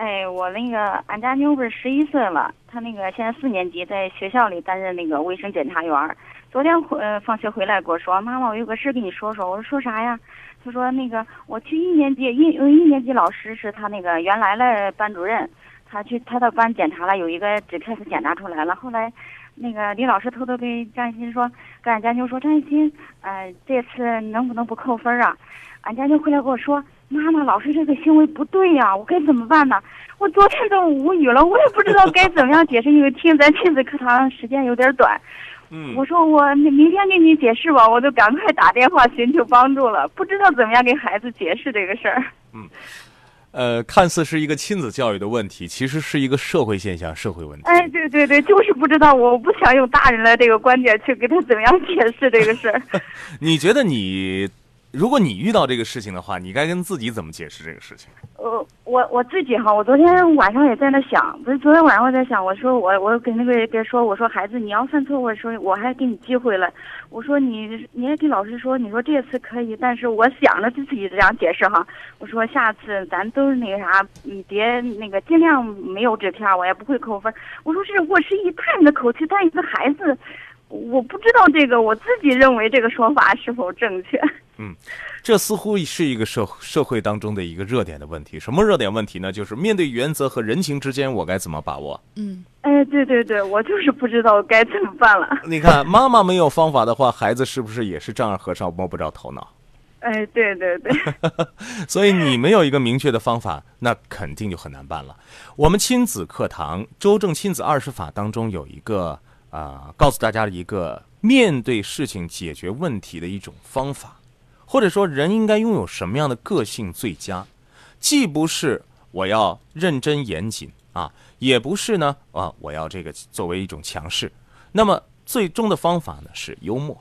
[0.00, 6.16] 哎，我那个俺家妞不是十一岁了，她那个现在四年级，在学校里担任那个卫生检查员。
[6.50, 9.50] 昨天回放学回来跟我说，妈妈，我有个事跟你说说。
[9.50, 10.18] 我说说啥呀？
[10.64, 15.46] 她说那个我去一年级，一一年级老师是她那个原来的班主任，
[15.84, 18.74] 她去她的班检查了，有一个纸片子检查出来了。
[18.74, 19.12] 后来，
[19.54, 21.50] 那个李老师偷偷跟张艺兴说，
[21.82, 22.90] 跟俺家妞说，张艺兴，
[23.20, 25.36] 呃，这次能不能不扣分啊？
[25.82, 26.82] 俺家妞回来跟我说。
[27.12, 29.82] 妈妈，老师这个行为不对呀，我该怎么办呢？
[30.18, 35.20] 我昨天都无语了，我也不知道该怎么样解释，因为听咱亲子课堂时间有点短。
[35.70, 42.22] 嗯，我说我明天给你解释吧，我就赶快打电话寻求帮助了，不知道怎么样给孩子解释这个事儿。
[42.54, 42.68] 嗯，
[43.52, 47.64] 呃，看似是一个亲子教育的问题，其实是一个社会现象、社会问题。
[47.66, 52.82] 哎，对对对，就是不知道，我不想用大人的这个观点去给他怎么样解释这个事儿。
[53.40, 54.48] 你觉得你？
[54.92, 58.10] 如果你遇到这个事情的话，你该跟自己怎么解释这个事情？
[58.36, 66.68] 呃，我我自己哈，我昨天晚上也在那想，不是昨天晚上我在想，我说我我跟那个别说，我说孩子你要犯错误，说我还给你机会了，
[67.08, 71.86] 我说你你也给老师说，你说这次可以，但是我想着自己这样解释哈，
[72.18, 77.32] 我说下次咱都是那个啥，你别那个尽量没有纸片，我也不会扣分。
[77.62, 80.18] 我说是我是以大人的口气，但一个孩子。
[80.68, 84.16] 我不知道这个，我自己认为这个说法是否正确？
[84.62, 84.76] 嗯，
[85.22, 88.38] 这似乎是一个社社会当中的一个热点的问题。
[88.38, 89.32] 什么热点问题呢？
[89.32, 91.98] 就是面对原则和人情之间，我该怎么把握？
[92.16, 95.26] 嗯，哎，对对对，我就是不知道该怎么办了。
[95.46, 99.52] 你看，妈妈没有方法的话，孩子是不是也是丈二和尚摸不着头脑？
[100.00, 100.92] 哎，对对对。
[101.88, 105.16] 所以你没有一个明确的方法，那肯定就很难办了。
[105.56, 109.18] 我们亲子课堂《周正亲子二十法》当中有一个。
[109.50, 114.16] 啊，告诉大家一个面对事情解决问题的一种方法，
[114.70, 117.44] 或者说人应该拥有什么样的个性最佳？
[117.98, 124.30] 既不是我要认真严谨啊，也不是呢啊我要这个作为一种强势。
[124.70, 126.96] 那么最终的方法呢是幽默。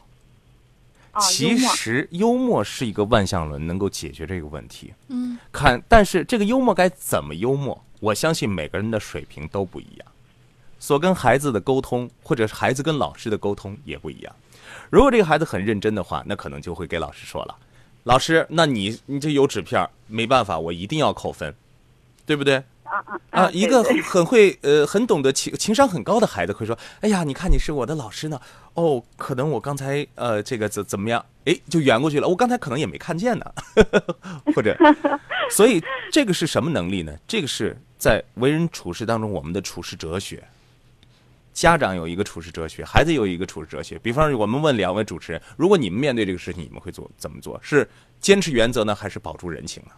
[1.20, 4.92] 其实幽默是一个万象轮，能够解决这个问题。
[5.10, 7.80] 嗯，看，但是这个幽默该怎么幽默？
[8.00, 10.08] 我相信每个人的水平都不一样。
[10.80, 14.36] 所跟孩子的沟通，或者是孩子跟老师的沟通也不一样。
[14.90, 17.56] 如果这个孩子很认真的话，那可能就会给老师说了
[18.04, 21.54] ：“老师，那你你这有纸片，没办法，我一定要扣分，
[22.26, 22.64] 对不对？”
[23.30, 28.42] 啊一个很会呃很懂得情情商很高的孩子会说，哎呀，你看你是我的老师呢，
[28.74, 33.46] 哦，可能我刚才呃这个怎怎么样，哎就圆过去了，我刚才可能也没看见呢，
[34.56, 34.76] 或者，
[35.52, 35.80] 所以
[36.12, 37.16] 这个是什么能力呢？
[37.28, 40.44] 这个是在为人处事当中我们的处事哲学。
[41.54, 44.00] 家长有一个处事哲学，孩子有一个处事哲学。
[44.00, 47.60] 比方说，我们问两位主持人，如果你们面对这个事情，你们会做怎么做？
[47.62, 47.90] 是
[48.20, 49.92] 坚持原则呢，还是保住人情呢？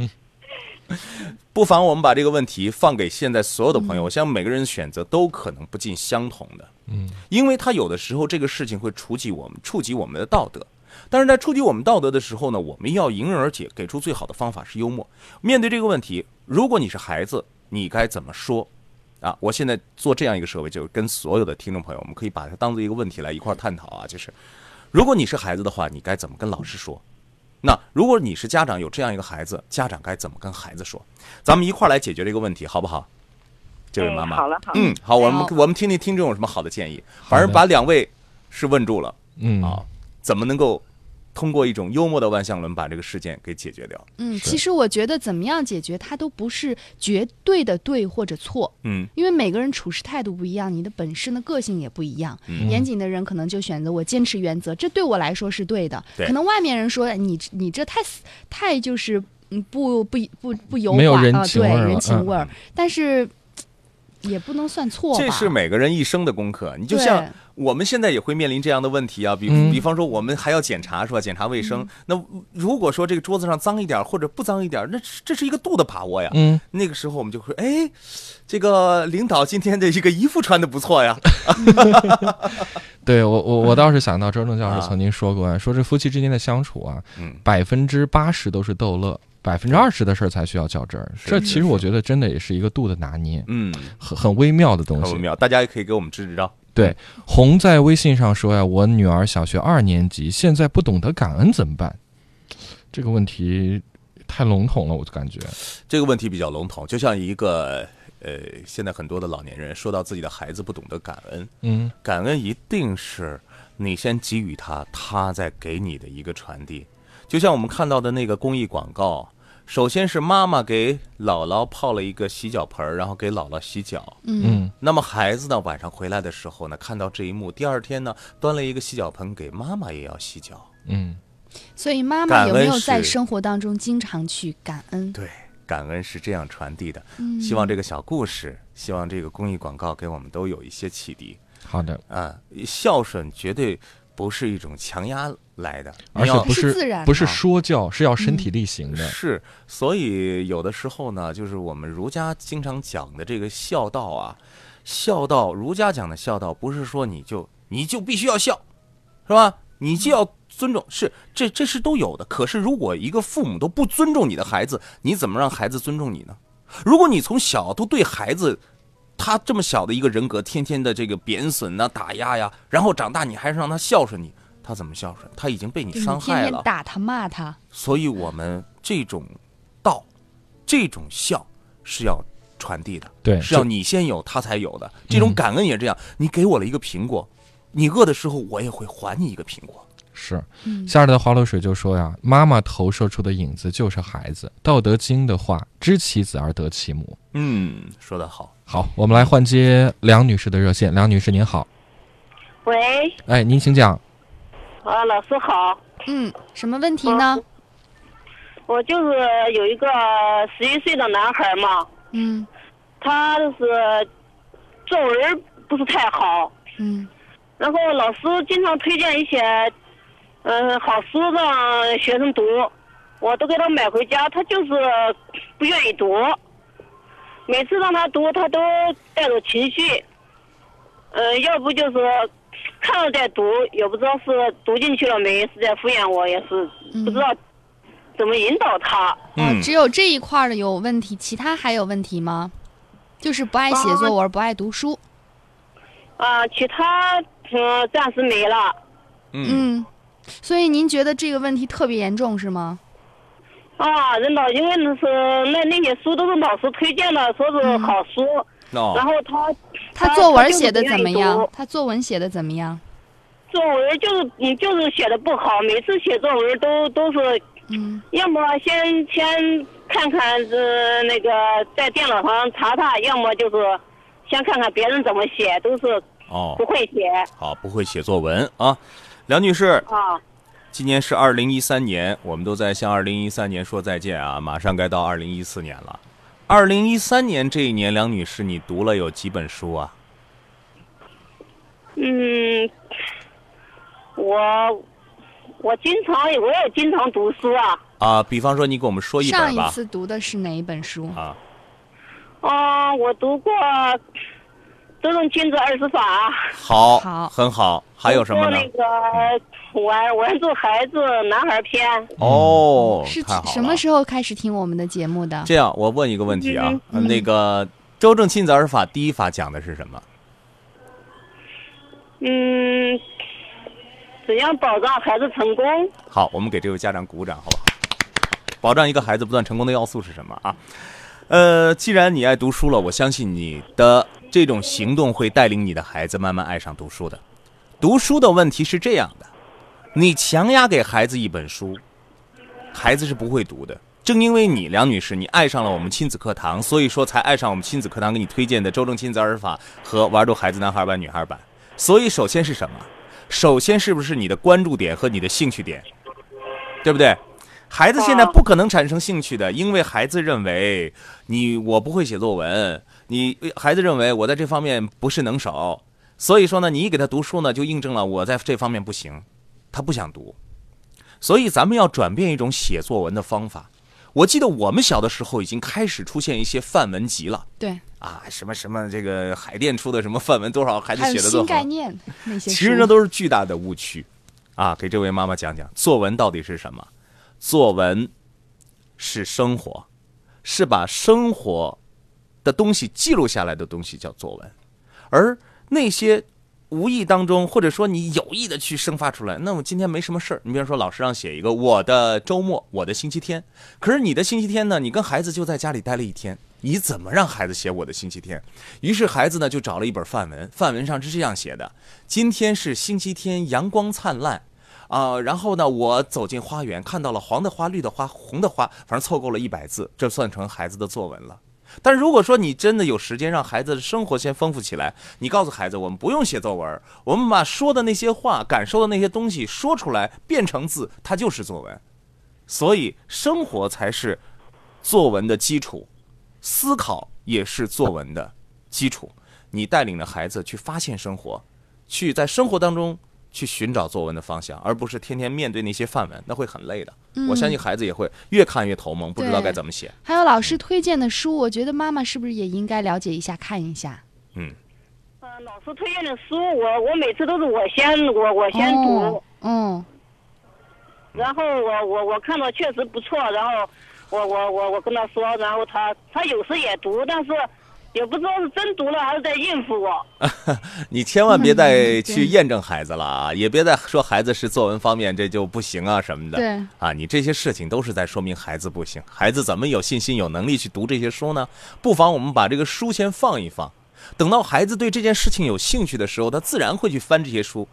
[1.54, 10.66] 不妨我们把这个问题放给现在所有的朋友，我相信每个人的选择都可能不尽相同的，嗯，因为他有的时候这个事情会触及我们，触及我们的道德。
[11.08, 15.08] 但是在触及我们道德的时候呢，我们要迎刃而解，给出最好的方法是幽默。
[15.40, 17.44] 面对这个问题，如果你是孩子，
[17.74, 18.66] 你该怎么说？
[19.20, 24.06] 啊，我现在做这样一个设备，就是跟所有的听众朋友，我们可以把它当做一个问题来一块探讨啊。
[24.06, 24.32] 就是，
[24.90, 27.00] 如果你是孩子的话，你该怎么跟老师说？
[27.62, 31.02] 那如果你是家长，有这样一个孩子，家长该怎么跟孩子说？
[31.42, 33.08] 咱们一块来解决这个问题，好不好？
[33.90, 37.02] 这位妈妈，哎好了好嗯，好，我们我们听听听众有什么好的建议。
[37.28, 38.06] 反正把两位
[38.50, 39.82] 是问住了，嗯啊，
[40.20, 40.82] 怎么能够
[41.34, 44.06] 通过一种幽默的万象轮把这个事件给解决掉？
[44.18, 52.38] 嗯，其实我觉得怎么样解决它都不是绝对的对或者错，嗯因为每个人处事态度不一样，你的本身的个性也不一样。
[52.46, 56.02] 嗯严谨的人可能就选择我坚持原则，这对我来说是对的。
[56.16, 58.00] 对可能外面人说哎你你这太
[58.48, 63.28] 太就是嗯不不不不油没有人滑啊，对情味儿了嗯人情味儿，但是
[64.28, 65.24] 也不能算错吧。
[65.24, 66.74] 这是每个人一生的功课。
[66.78, 71.20] 你就像我们现在也会面临这样的问题啊，比、嗯比方说我们还要检查是吧？
[71.20, 71.86] 检查卫生。
[72.06, 72.20] 那
[72.52, 76.30] 如果说这个桌子上脏一点或者不脏一点，那这是一个度的把握呀。
[76.34, 77.90] 嗯，那个时候我们就会哎，
[78.46, 81.16] 这个领导今天的这个衣服穿的不错呀。
[83.04, 91.12] 对我我我倒是想到周正教啊授曾经说过啊，说这夫妻之间的相处啊，嗯百分之八十都是逗乐，百分之二十的事儿才需要较真儿。
[91.22, 95.04] 这其实我觉得真的也是一个度的拿捏，嗯，很很微妙的东西。
[95.04, 96.50] 很微妙，大家也可以给我们支支招。
[96.72, 101.94] 对，红在微信上说呀，我女儿小学二年级，现在不懂得感恩怎么办？
[102.90, 103.82] 这个问题
[104.26, 105.38] 太笼统了，我就感觉。
[105.86, 107.86] 这个问题比较笼统，就像一个
[108.20, 113.38] 呃，现在很多的老年人说到自己的孩子不懂得感恩，嗯，感恩一定是
[113.76, 116.86] 你先给予他，他再给你的一个传递。
[117.26, 119.28] 就像我们看到的那个公益广告，
[119.66, 124.18] 首先是妈妈给姥姥泡了一个洗脚盆儿，然后给姥姥洗脚。
[124.24, 130.70] 嗯那么孩子呢，晚上回来的时候呢，看到这一幕，第二天呢，端了一个洗脚盆给妈妈也要洗脚。
[130.86, 131.16] 嗯，
[131.74, 135.10] 所以妈妈有没有在生活当中经常去感恩？
[135.12, 135.30] 对，
[135.66, 137.02] 感恩是这样传递的。
[137.16, 141.38] 嗯希望这个小故事，希望这个公益广告给我们都有一些启迪。
[141.64, 143.80] 好的，啊，孝顺绝对
[144.16, 149.06] 不是一种强压来的，而且不是自然不是说教，是要身体力行的。
[149.08, 154.36] 是，所以有的时候呢，就是我们儒家经常讲的这个孝道啊，
[154.84, 158.60] 孝道，儒家讲的孝道，不是说你就你就必须要孝，
[159.26, 159.54] 是吧？
[159.78, 162.24] 你就要尊重，是这这是都有的。
[162.26, 166.36] 可是如果一个父母都不尊重你的孩子，你怎么让孩子尊重你呢？
[166.84, 168.58] 如果你从小都对孩子，
[169.16, 175.30] 他这么小的一个人格，天天的这个贬损呐、打压呀，然后长大你还是让他孝顺你，他怎么孝顺？
[175.36, 176.44] 他已经被你伤害了。
[176.44, 179.24] 天天打他骂他，所以我们这种
[179.82, 180.04] 道，
[180.66, 181.46] 这种孝
[181.82, 182.22] 是要
[182.58, 184.90] 传递的，对是要你先有，他才有的。
[185.08, 187.28] 这种感恩也这样，你给我了一个苹果，
[187.72, 189.86] 你饿的时候我也会还你一个苹果。
[190.16, 194.46] 是嗯，夏日的花露水就说呀，妈妈投射出的影子就是孩子。
[194.62, 197.18] 《道德经》的话，知其子而得其母。
[197.32, 198.53] 嗯，说得好。
[198.66, 200.92] 好，我们来换接梁女士的热线。
[200.94, 201.66] 梁女士您好，
[202.64, 202.76] 喂，
[203.26, 203.98] 哎，您请讲。
[204.82, 205.78] 啊，老师好。
[206.06, 207.38] 嗯，什么问题呢？
[208.66, 209.18] 我就是
[209.52, 209.86] 有一个
[210.56, 212.46] 十一岁的男孩嘛，嗯
[213.00, 214.08] 他就是
[214.86, 217.06] 作文不是太好，嗯
[217.58, 219.40] 然后老师经常推荐一些
[220.42, 222.42] 嗯好书让学生读，
[223.20, 224.72] 我都给他买回家，他就是
[225.58, 226.10] 不愿意读。
[227.46, 228.58] 每次让他读，他都
[229.14, 229.82] 带着情绪，
[231.12, 231.98] 呃，要不就是
[232.80, 233.42] 看了再读，
[233.72, 236.68] 也不知道是读进去了没，是在敷衍我，也是
[237.04, 237.34] 不知道
[238.16, 239.10] 怎么引导他。
[239.36, 242.50] 哦，只有这一块儿的有问题，其他还有问题吗？
[243.18, 244.98] 就是不爱写作文，不爱读书。
[246.16, 247.20] 啊，其他
[247.50, 248.74] 嗯暂时没了。
[249.32, 249.84] 嗯，
[250.22, 252.78] 所以您觉得这个问题特别严重是吗？
[253.76, 258.24] 啊，人老因为那是那那些书都是老师推荐的，说是好书，
[258.72, 259.52] 哦然后他
[259.94, 261.48] 他作文写的怎么样？
[261.52, 262.78] 他作文写的怎么样？
[263.50, 268.74] 作文就是嗯就是写的不好，每次写作文都都是，嗯，要么先
[269.12, 271.30] 先看看这那个
[271.76, 273.56] 在电脑上查查，要么就是
[274.28, 278.76] 先看看别人怎么写，都是哦不，会写好，不会写作文啊，
[279.26, 280.20] 梁女士，啊。
[280.74, 286.00] 今年是二零一三年，我们都在向二零一三年说再见啊，马上该到二零一四年了。
[286.48, 289.94] 二零一三年这一年，梁女士，你读了有几本书啊？
[291.94, 292.68] 嗯，
[294.16, 294.82] 我
[295.58, 297.78] 我经常我也经常读书啊。
[297.98, 299.70] 啊，比方说你给我们说一上一本吧。
[299.70, 301.08] 次读的是哪一本书？
[301.14, 301.36] 啊，
[302.40, 303.52] 啊，我读过
[305.04, 306.00] 《周正亲子二十法》。
[306.54, 307.84] 好，好很好。
[307.94, 308.58] 还有什么呢
[309.74, 310.98] 玩玩住孩子
[311.28, 311.86] 男孩篇。
[312.18, 313.46] 哦，是太好了。
[313.48, 315.42] 什么时候开始听我们的节目的？
[315.44, 320.02] 这样，我问一个问题啊，那个周正亲子儿法第一法讲的是什么？
[322.20, 322.98] 嗯，
[324.26, 325.64] 怎样保障孩子成功？
[326.08, 327.64] 好，我们给这位家长鼓掌，好不好？
[328.62, 330.56] 保障一个孩子不断成功的要素是什么啊？
[331.28, 337.16] 呃，既然你爱读书了，我相信你的这种行动会带领你的孩子慢慢爱上读书的。
[337.80, 339.26] 读书的问题是这样的，
[339.94, 341.78] 你强压给孩子一本书，
[342.72, 343.80] 孩子是不会读的。
[344.02, 351.38] 正因为你梁女士，你爱上了我们亲子课堂，所以说才爱上我们亲子课堂给你推荐的周正亲子儿法和玩住孩子男孩版、女孩版。
[351.76, 352.76] 所以首先是什么？
[353.28, 355.80] 首先是不是你的关注点和你的兴趣点，
[356.82, 357.16] 对不对？
[357.68, 360.92] 孩子现在不可能产生兴趣的，因为孩子认为
[361.26, 365.82] 你我不会写作文，你孩子认为我在这方面不是能手，
[366.16, 369.22] 所以说呢，你一给他读书呢，就印证了我在这方面不行，
[369.70, 370.34] 他不想读。
[371.20, 373.70] 所以咱们要转变一种写作文的方法。
[374.12, 381.64] 我记得我们小的时候已经开始出现一些范文集了对，啊，什么什么这个海淀出的什么范文，多少孩子写的都好新概。
[381.64, 382.48] 念那些。
[382.48, 384.06] 其实那，都是巨大的误区，
[384.54, 386.86] 啊，给这位妈妈讲讲，作文到底是什么？
[387.40, 388.08] 作文
[388.96, 389.84] 是生活，
[390.44, 391.76] 是把生活
[392.44, 394.50] 的东西记录下来的东西叫作文，
[395.10, 395.36] 而
[395.70, 396.22] 那些
[396.68, 400.40] 无意当中，或者说你有意的去生发出来，那我今天没什么事儿。
[400.44, 403.42] 你比如说，老师让写一个我的周末，我的星期天，
[403.80, 408.42] 可是你的星期天呢，你跟孩子就在家里待了一天，你怎么让孩子写我的星期天？
[408.80, 411.72] 于是孩子呢就找了一本范文，范文上是这样写的：
[412.06, 414.42] 今天是星期天，阳光灿烂。
[414.88, 421.36] 啊、然后呢，我走进花园，看到了黄的花、绿的花、红的花，反正凑够了一百字，这算成孩子的作文了。
[421.82, 431.80] 但如果说你真的有时间让孩子的生活先丰富起来，你告诉孩子，我们不用写作文，我们把说的那些话、感受的那些东西说出来，变成字，它就是作文。
[432.46, 434.18] 所以，生活才是
[434.82, 435.88] 作文的基础，
[436.40, 438.34] 思考也是作文的
[438.68, 439.10] 基础。
[439.50, 441.42] 你带领着孩子去发现生活，
[441.86, 442.98] 去在生活当中
[443.34, 446.92] 去寻找作文的方向，而不是天天面对那些范文，那会很累的。
[447.16, 449.90] 嗯我相信孩子也会越看越头蒙，不知道该怎么写。
[450.04, 454.02] 还有老师推荐的书，我觉得妈妈是不是也应该了解一下、看一下？
[454.36, 454.52] 嗯，
[455.20, 459.84] 呃，老师推荐的书，我我每次都是我先我我先读，哦嗯，
[461.12, 463.68] 然后我我我看到确实不错，然后
[464.10, 467.32] 我我我我跟他说，然后他他有时也读，但是
[467.94, 470.04] 也不知道是真读了还是在应付我。
[470.90, 476.36] 你千万别再嗯去验证孩子了啊，也别再说孩子是作文方面这就不行啊什么的。
[476.36, 479.00] 对啊，你这些事情都是在说明孩子不行。
[479.08, 481.48] 孩子怎么有信心、有能力去读这些书呢？
[481.80, 483.70] 不妨我们把这个书先放一放，
[484.16, 487.66] 等到孩子对这件事情有兴趣的时候，他自然会去翻这些书。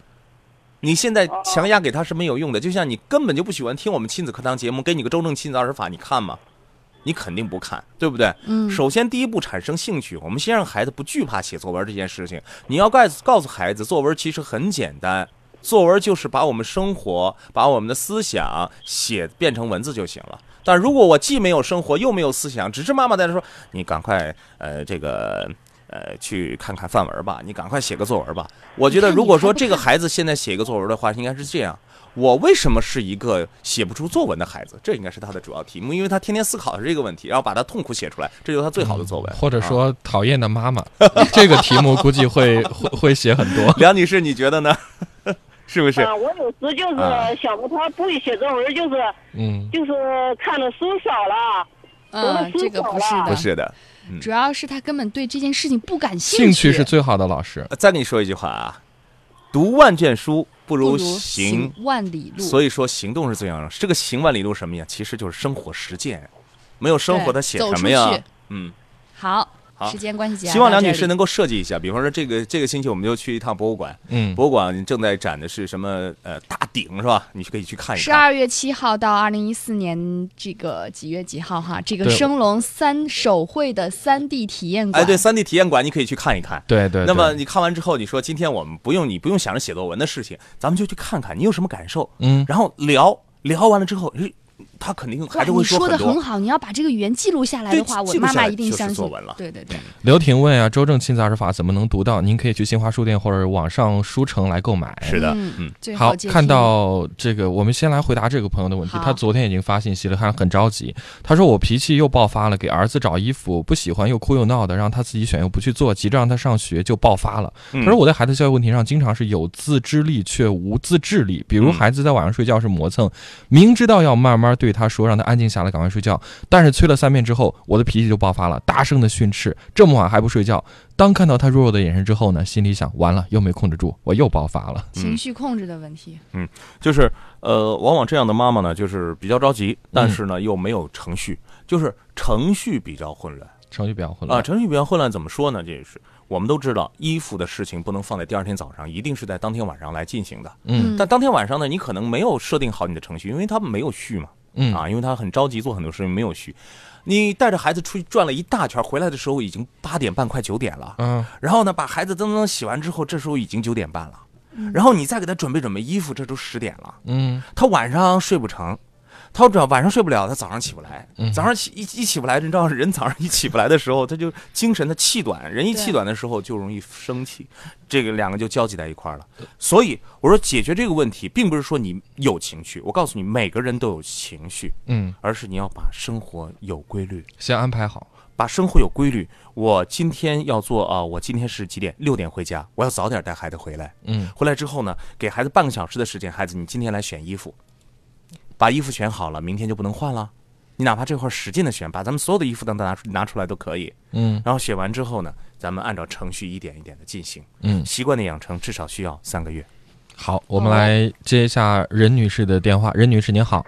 [0.84, 6.38] 你现在强压给他是没有用的，就像你根本就不喜欢听我们亲子课堂节目，给你个周正亲子二十法，你看吗？
[7.04, 8.34] 你肯定不看，对不对？
[8.45, 12.41] 嗯首先第一步产生兴趣，我们先让孩子不惧怕写作文这件事情。
[12.68, 15.28] 你要告诉告诉孩子，作文其实很简单，
[15.62, 20.39] 作文就是把我们生活、把我们的思想写变成文字就行了。
[20.64, 25.49] 但如果我既没有生活又没有思想，只是妈妈在那说，你赶快呃这个
[25.88, 28.47] 呃去看看范文吧，你赶快写个作文吧。
[28.76, 31.78] 我觉得如果说这个孩子现在写一个作文的话，应该是这样。
[32.14, 34.80] 我为什么是一个写不出作文的孩子？
[34.84, 39.34] 这应该是他的主要题目，因为他天天思考的是这个问题，然后把他痛苦写出来，这就是他最好的作文。
[39.36, 40.84] 或者啊说讨厌的妈妈，
[41.32, 43.74] 这个题目估计会 会会写很多。
[43.80, 44.76] 梁女士，你觉得呢？
[45.68, 46.01] 是不是？
[46.01, 48.95] 啊，我有时就是啊想不通不会写作文，就是
[49.34, 49.93] 嗯，就是
[50.38, 51.66] 看的书少了，
[52.12, 52.93] 读的嗯，书这个少了。
[52.93, 53.74] 不是的，不是的。
[54.20, 57.66] 主要是他根本对这件事情不感兴趣兴趣是最好的老师。
[57.80, 58.82] 再跟你说一句话啊，
[59.53, 62.43] 读万卷书不不如如行行万里路。
[62.43, 63.69] 所以说行动是最重要的。
[63.69, 64.86] 这个行万里路什么呀？
[64.88, 66.30] 其实就是生活实践。
[66.80, 68.24] 没有生活，对他写什么呀？
[68.49, 68.72] 嗯，
[69.15, 69.47] 好，
[69.82, 77.27] 好，时间关系希望梁女士能够设计一下，比方说这个这个星期我们就去一趟博物馆，嗯博物馆正在展的是什么呃大鼎是吧？
[77.34, 78.03] 你可以去看一下。
[78.03, 81.82] 十二月七号到二零一四年这个几月几号哈？
[81.82, 86.61] 这个对升龙三手绘的三 D 体验馆，哎，对，三 D 体验馆你可以去看一看。
[86.67, 87.05] 对对。
[87.05, 94.34] 那么你看完之后，你说今天我们不用你不用想着写作文的事情，咱们就去看看你有什么感受，嗯，然后聊聊完了之后，诶
[94.82, 99.36] 他肯定哇孩子会你说的很好，你要把这个语言记录下来的话，我妈妈一定相信作文了。
[99.38, 102.19] 对对对，刘婷问啊，周正亲子二十法怎么能读到？
[102.19, 104.91] 您可以去新华书店或者网上书城来购买。
[105.03, 108.97] 是的，嗯嗯，好看到这个，我们先来回答这个朋友的问题。
[109.03, 110.93] 他昨天已经发信息了，他很着急。
[111.21, 117.53] 他说我脾气又爆发了，给儿子找衣服不喜欢又哭又闹的，让他自己选又不去做，急着让他上学就爆发了。
[117.73, 123.09] 嗯他说我在孩子教育问题上经常是有自制力却无自制力，比如嗯孩子在晚上睡觉是磨蹭，
[123.49, 126.19] 明知道要慢慢对他说，让他安静下来，赶快睡觉，
[126.49, 130.63] 但是催了三遍之后，我的脾气就爆发了，大声的训斥，这么晚还不睡觉。
[130.95, 134.86] 当看到他弱弱的眼神之后呢，心里想完了，又没控制住，我又爆发了。
[134.91, 136.19] 情绪控制的问题。
[136.34, 136.47] 嗯，
[136.80, 144.41] 就是呃，往往这样的妈妈呢，就是比较着急，但是呢又没有程序，就是程序比较混乱程序比较混乱啊。
[144.43, 145.63] 程序比较混乱，怎么说呢？
[145.63, 150.51] 这也是我们都知道，衣服的事情不能放在第二天早上，一定是在当天晚上来进行的。
[150.65, 154.30] 嗯但当天晚上呢，你可能没有设定好你的程序，因为他没有序嘛。
[154.54, 156.56] 嗯啊，因为他很着急做很多事情，没有虚。
[157.04, 160.95] 你带着孩子出去转了一大圈，回来的时候已经八点半，快九点了。
[160.99, 164.20] 嗯，然后呢，把孩子噔噔洗完之后，这时候已经九点半了。
[164.74, 166.93] 然后你再给他准备准备衣服，这都十点了。
[167.06, 168.78] 嗯他晚上睡不成，
[169.34, 171.07] 他只要晚上睡不了，他早上起不来。
[171.17, 177.47] 嗯早上起一一起不来，你知道人早上一起不来的时候，他就精神的气短，人一气短的时候就容易生气，
[177.88, 179.25] 这个两个就交集在一块儿了。
[179.57, 188.07] 所以我说解决这个问题，并不是说你有情绪，我告诉你，每个人都有情绪，嗯，而是你要把生活有规律，先安排好。
[188.34, 189.27] 把生活有规律。
[189.53, 191.93] 我今天要做啊、我今天是几点？
[191.99, 193.93] 六点回家，我要早点带孩子回来。
[194.05, 197.53] 嗯回来之后呢，给孩子半个小时的时间，孩子，你今天来选衣服，
[198.62, 200.30] 把衣服选好了，明天就不能换了。
[200.76, 203.91] 你哪怕这会儿使劲的选，把咱们所有的衣服都拿出拿出来都可以。
[204.12, 207.43] 嗯然后选完之后呢，咱们按照程序一点一点的进行。
[207.64, 209.66] 嗯，习惯的养成至少需要三个月。
[210.16, 212.91] 好，我们来接一下任女士的电话。
[212.93, 213.66] 任女士您好，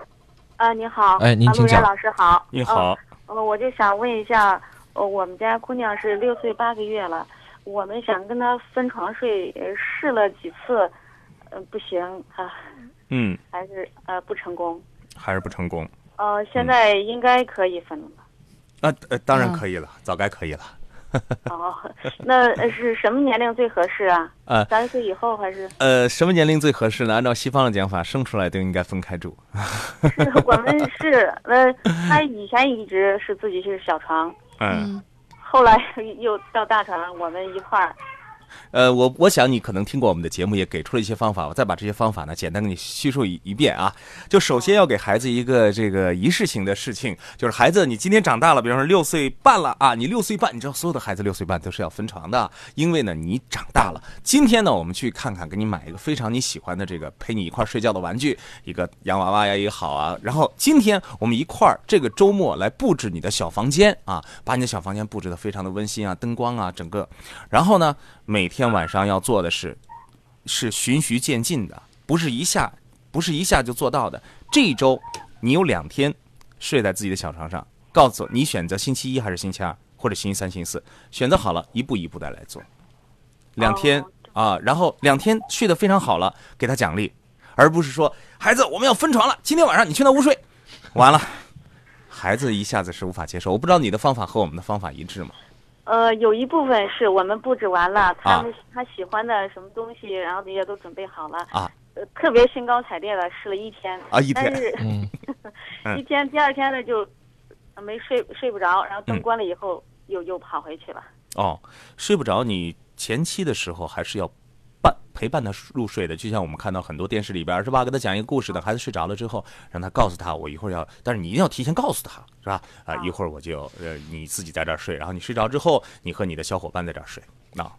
[0.57, 2.91] 啊，您好，哎您请讲老师好，你好
[3.25, 4.61] 呃，呃，我就想问一下，
[4.93, 7.25] 呃，我们家姑娘是六岁八个月了，
[7.63, 10.87] 我们想跟她分床睡，呃试了几次，
[11.49, 11.99] 呃，不行
[12.35, 12.53] 啊，
[13.15, 14.81] 嗯，还是呃不成功。
[15.15, 15.87] 还是不成功。
[16.17, 18.89] 呃，现在应该可以分了吧？
[18.89, 20.61] 啊，呃，当然嗯可以了，早该可以了。
[21.51, 21.71] 哦，
[22.25, 24.31] 那呃是什么年龄最合适啊？
[24.45, 25.69] 呃三岁以后还是？
[25.77, 27.13] 呃，什么年龄最合适呢？
[27.13, 29.37] 按照西方的讲法，生出来都应该分开住。
[30.01, 31.71] 是我们是呃，
[32.09, 34.99] 他以前一直是自己是小床，嗯，
[35.39, 35.79] 后来
[36.17, 37.95] 又到大床，我们一块儿。
[38.71, 41.47] 呃，我我想你可能听过我们的节目，也给出了一些方法。
[41.47, 43.93] 我再把这些方法呢，简单给你叙述一一遍啊。
[44.27, 54.01] 就首先要给孩子一个这个仪式性的事情，就是孩子，你今天长大了，比方说六岁半了啊，你六岁半，你知道所有的孩子六岁半都是要分床的，因为呢你长大了。
[54.23, 60.17] 今天呢，我们去看看，给你买一个非常你喜欢的这个陪你一块儿睡觉的玩具，一个洋娃娃呀也好啊。
[60.21, 67.07] 然后今天我们一块儿这个周末来布置你的小房间啊，把你的小房间布置的非常的温馨啊，灯光啊，整个。
[67.49, 67.95] 然后呢，
[68.25, 69.77] 每天晚上要做的事，
[70.45, 72.71] 是循序渐进的，不是一下，
[73.11, 74.21] 不是一下就做到的。
[74.51, 74.99] 这一周
[75.41, 76.13] 你有两天
[76.57, 82.61] 睡在自己的小床上，告诉我你选择星期一还是星期二，或者星期三、星期四，选择好了，一步一步的来做。
[83.55, 87.11] 两天啊，然后两天睡得非常好了，给他奖励，
[87.55, 90.37] 而不是说孩子我们要分床了，今天晚上你去那屋睡，
[90.93, 91.21] 完了，
[92.07, 93.51] 孩子一下子是无法接受。
[93.51, 95.31] 我不知道你的方法和我们的方法一致吗？
[95.85, 101.37] 呃，有一部分是我们布置完了，他啊们他喜欢的什么东西，然后也都准备好了。
[101.51, 103.99] 啊，呃，特别兴高采烈的试了一天。
[104.09, 105.09] 啊一天但是、嗯
[105.85, 107.05] 嗯一天第二天呢就
[107.75, 111.03] 呃没睡睡不着，然后灯嗯关了以后、又又跑回去了。
[111.35, 111.59] 哦，
[111.97, 114.29] 睡不着，你前期的时候还是要
[114.83, 122.61] 伴陪伴他入睡的，就像我们看到很多电视里边是吧，给他讲一个故事，等孩子睡着了之后，让他告诉他我一会儿要，但是你一定要提前告诉他，是吧？
[122.85, 127.23] 啊，一会儿我就呃你自己在这儿睡，然后你睡着之后，你和你的小伙伴在这儿睡，
[127.55, 127.71] 啊，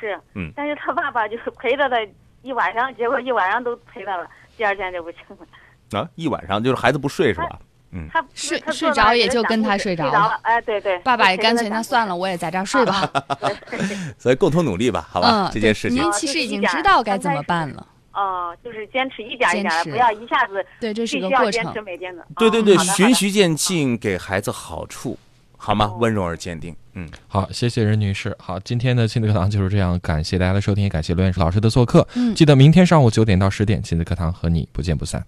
[0.00, 1.96] 是，嗯但是他爸爸就是陪着他
[2.42, 6.00] 一晚上，结果一晚上都陪他了，第二天就不行了。
[6.00, 7.60] 啊，一晚上就是孩子不睡是吧？
[7.94, 10.38] 嗯，他睡他睡着也就跟他睡着了。
[10.42, 13.08] 哎，对对，爸爸也干脆那算了，我也在这儿睡吧。
[14.18, 17.86] 所以共同努力吧，好吧，嗯，这件事情对您其实已经知道该怎么办了。
[18.12, 20.64] 哦，就是坚持一点一点的，不要一下子。
[20.80, 22.24] 对这是个过程坚持每天的。
[22.36, 25.18] 对对对，循序渐进，给孩子好处。
[25.56, 25.94] 好吗？
[25.98, 26.76] 温柔而坚定。
[26.92, 28.36] 嗯，好，谢谢任女士。
[28.38, 32.06] 好，今天的亲子课堂就是这样，感谢大家的收听，也感谢罗院士老师的做客。
[32.14, 35.24] 嗯，记得明天上午九点到十点，亲子课堂和你不见不散。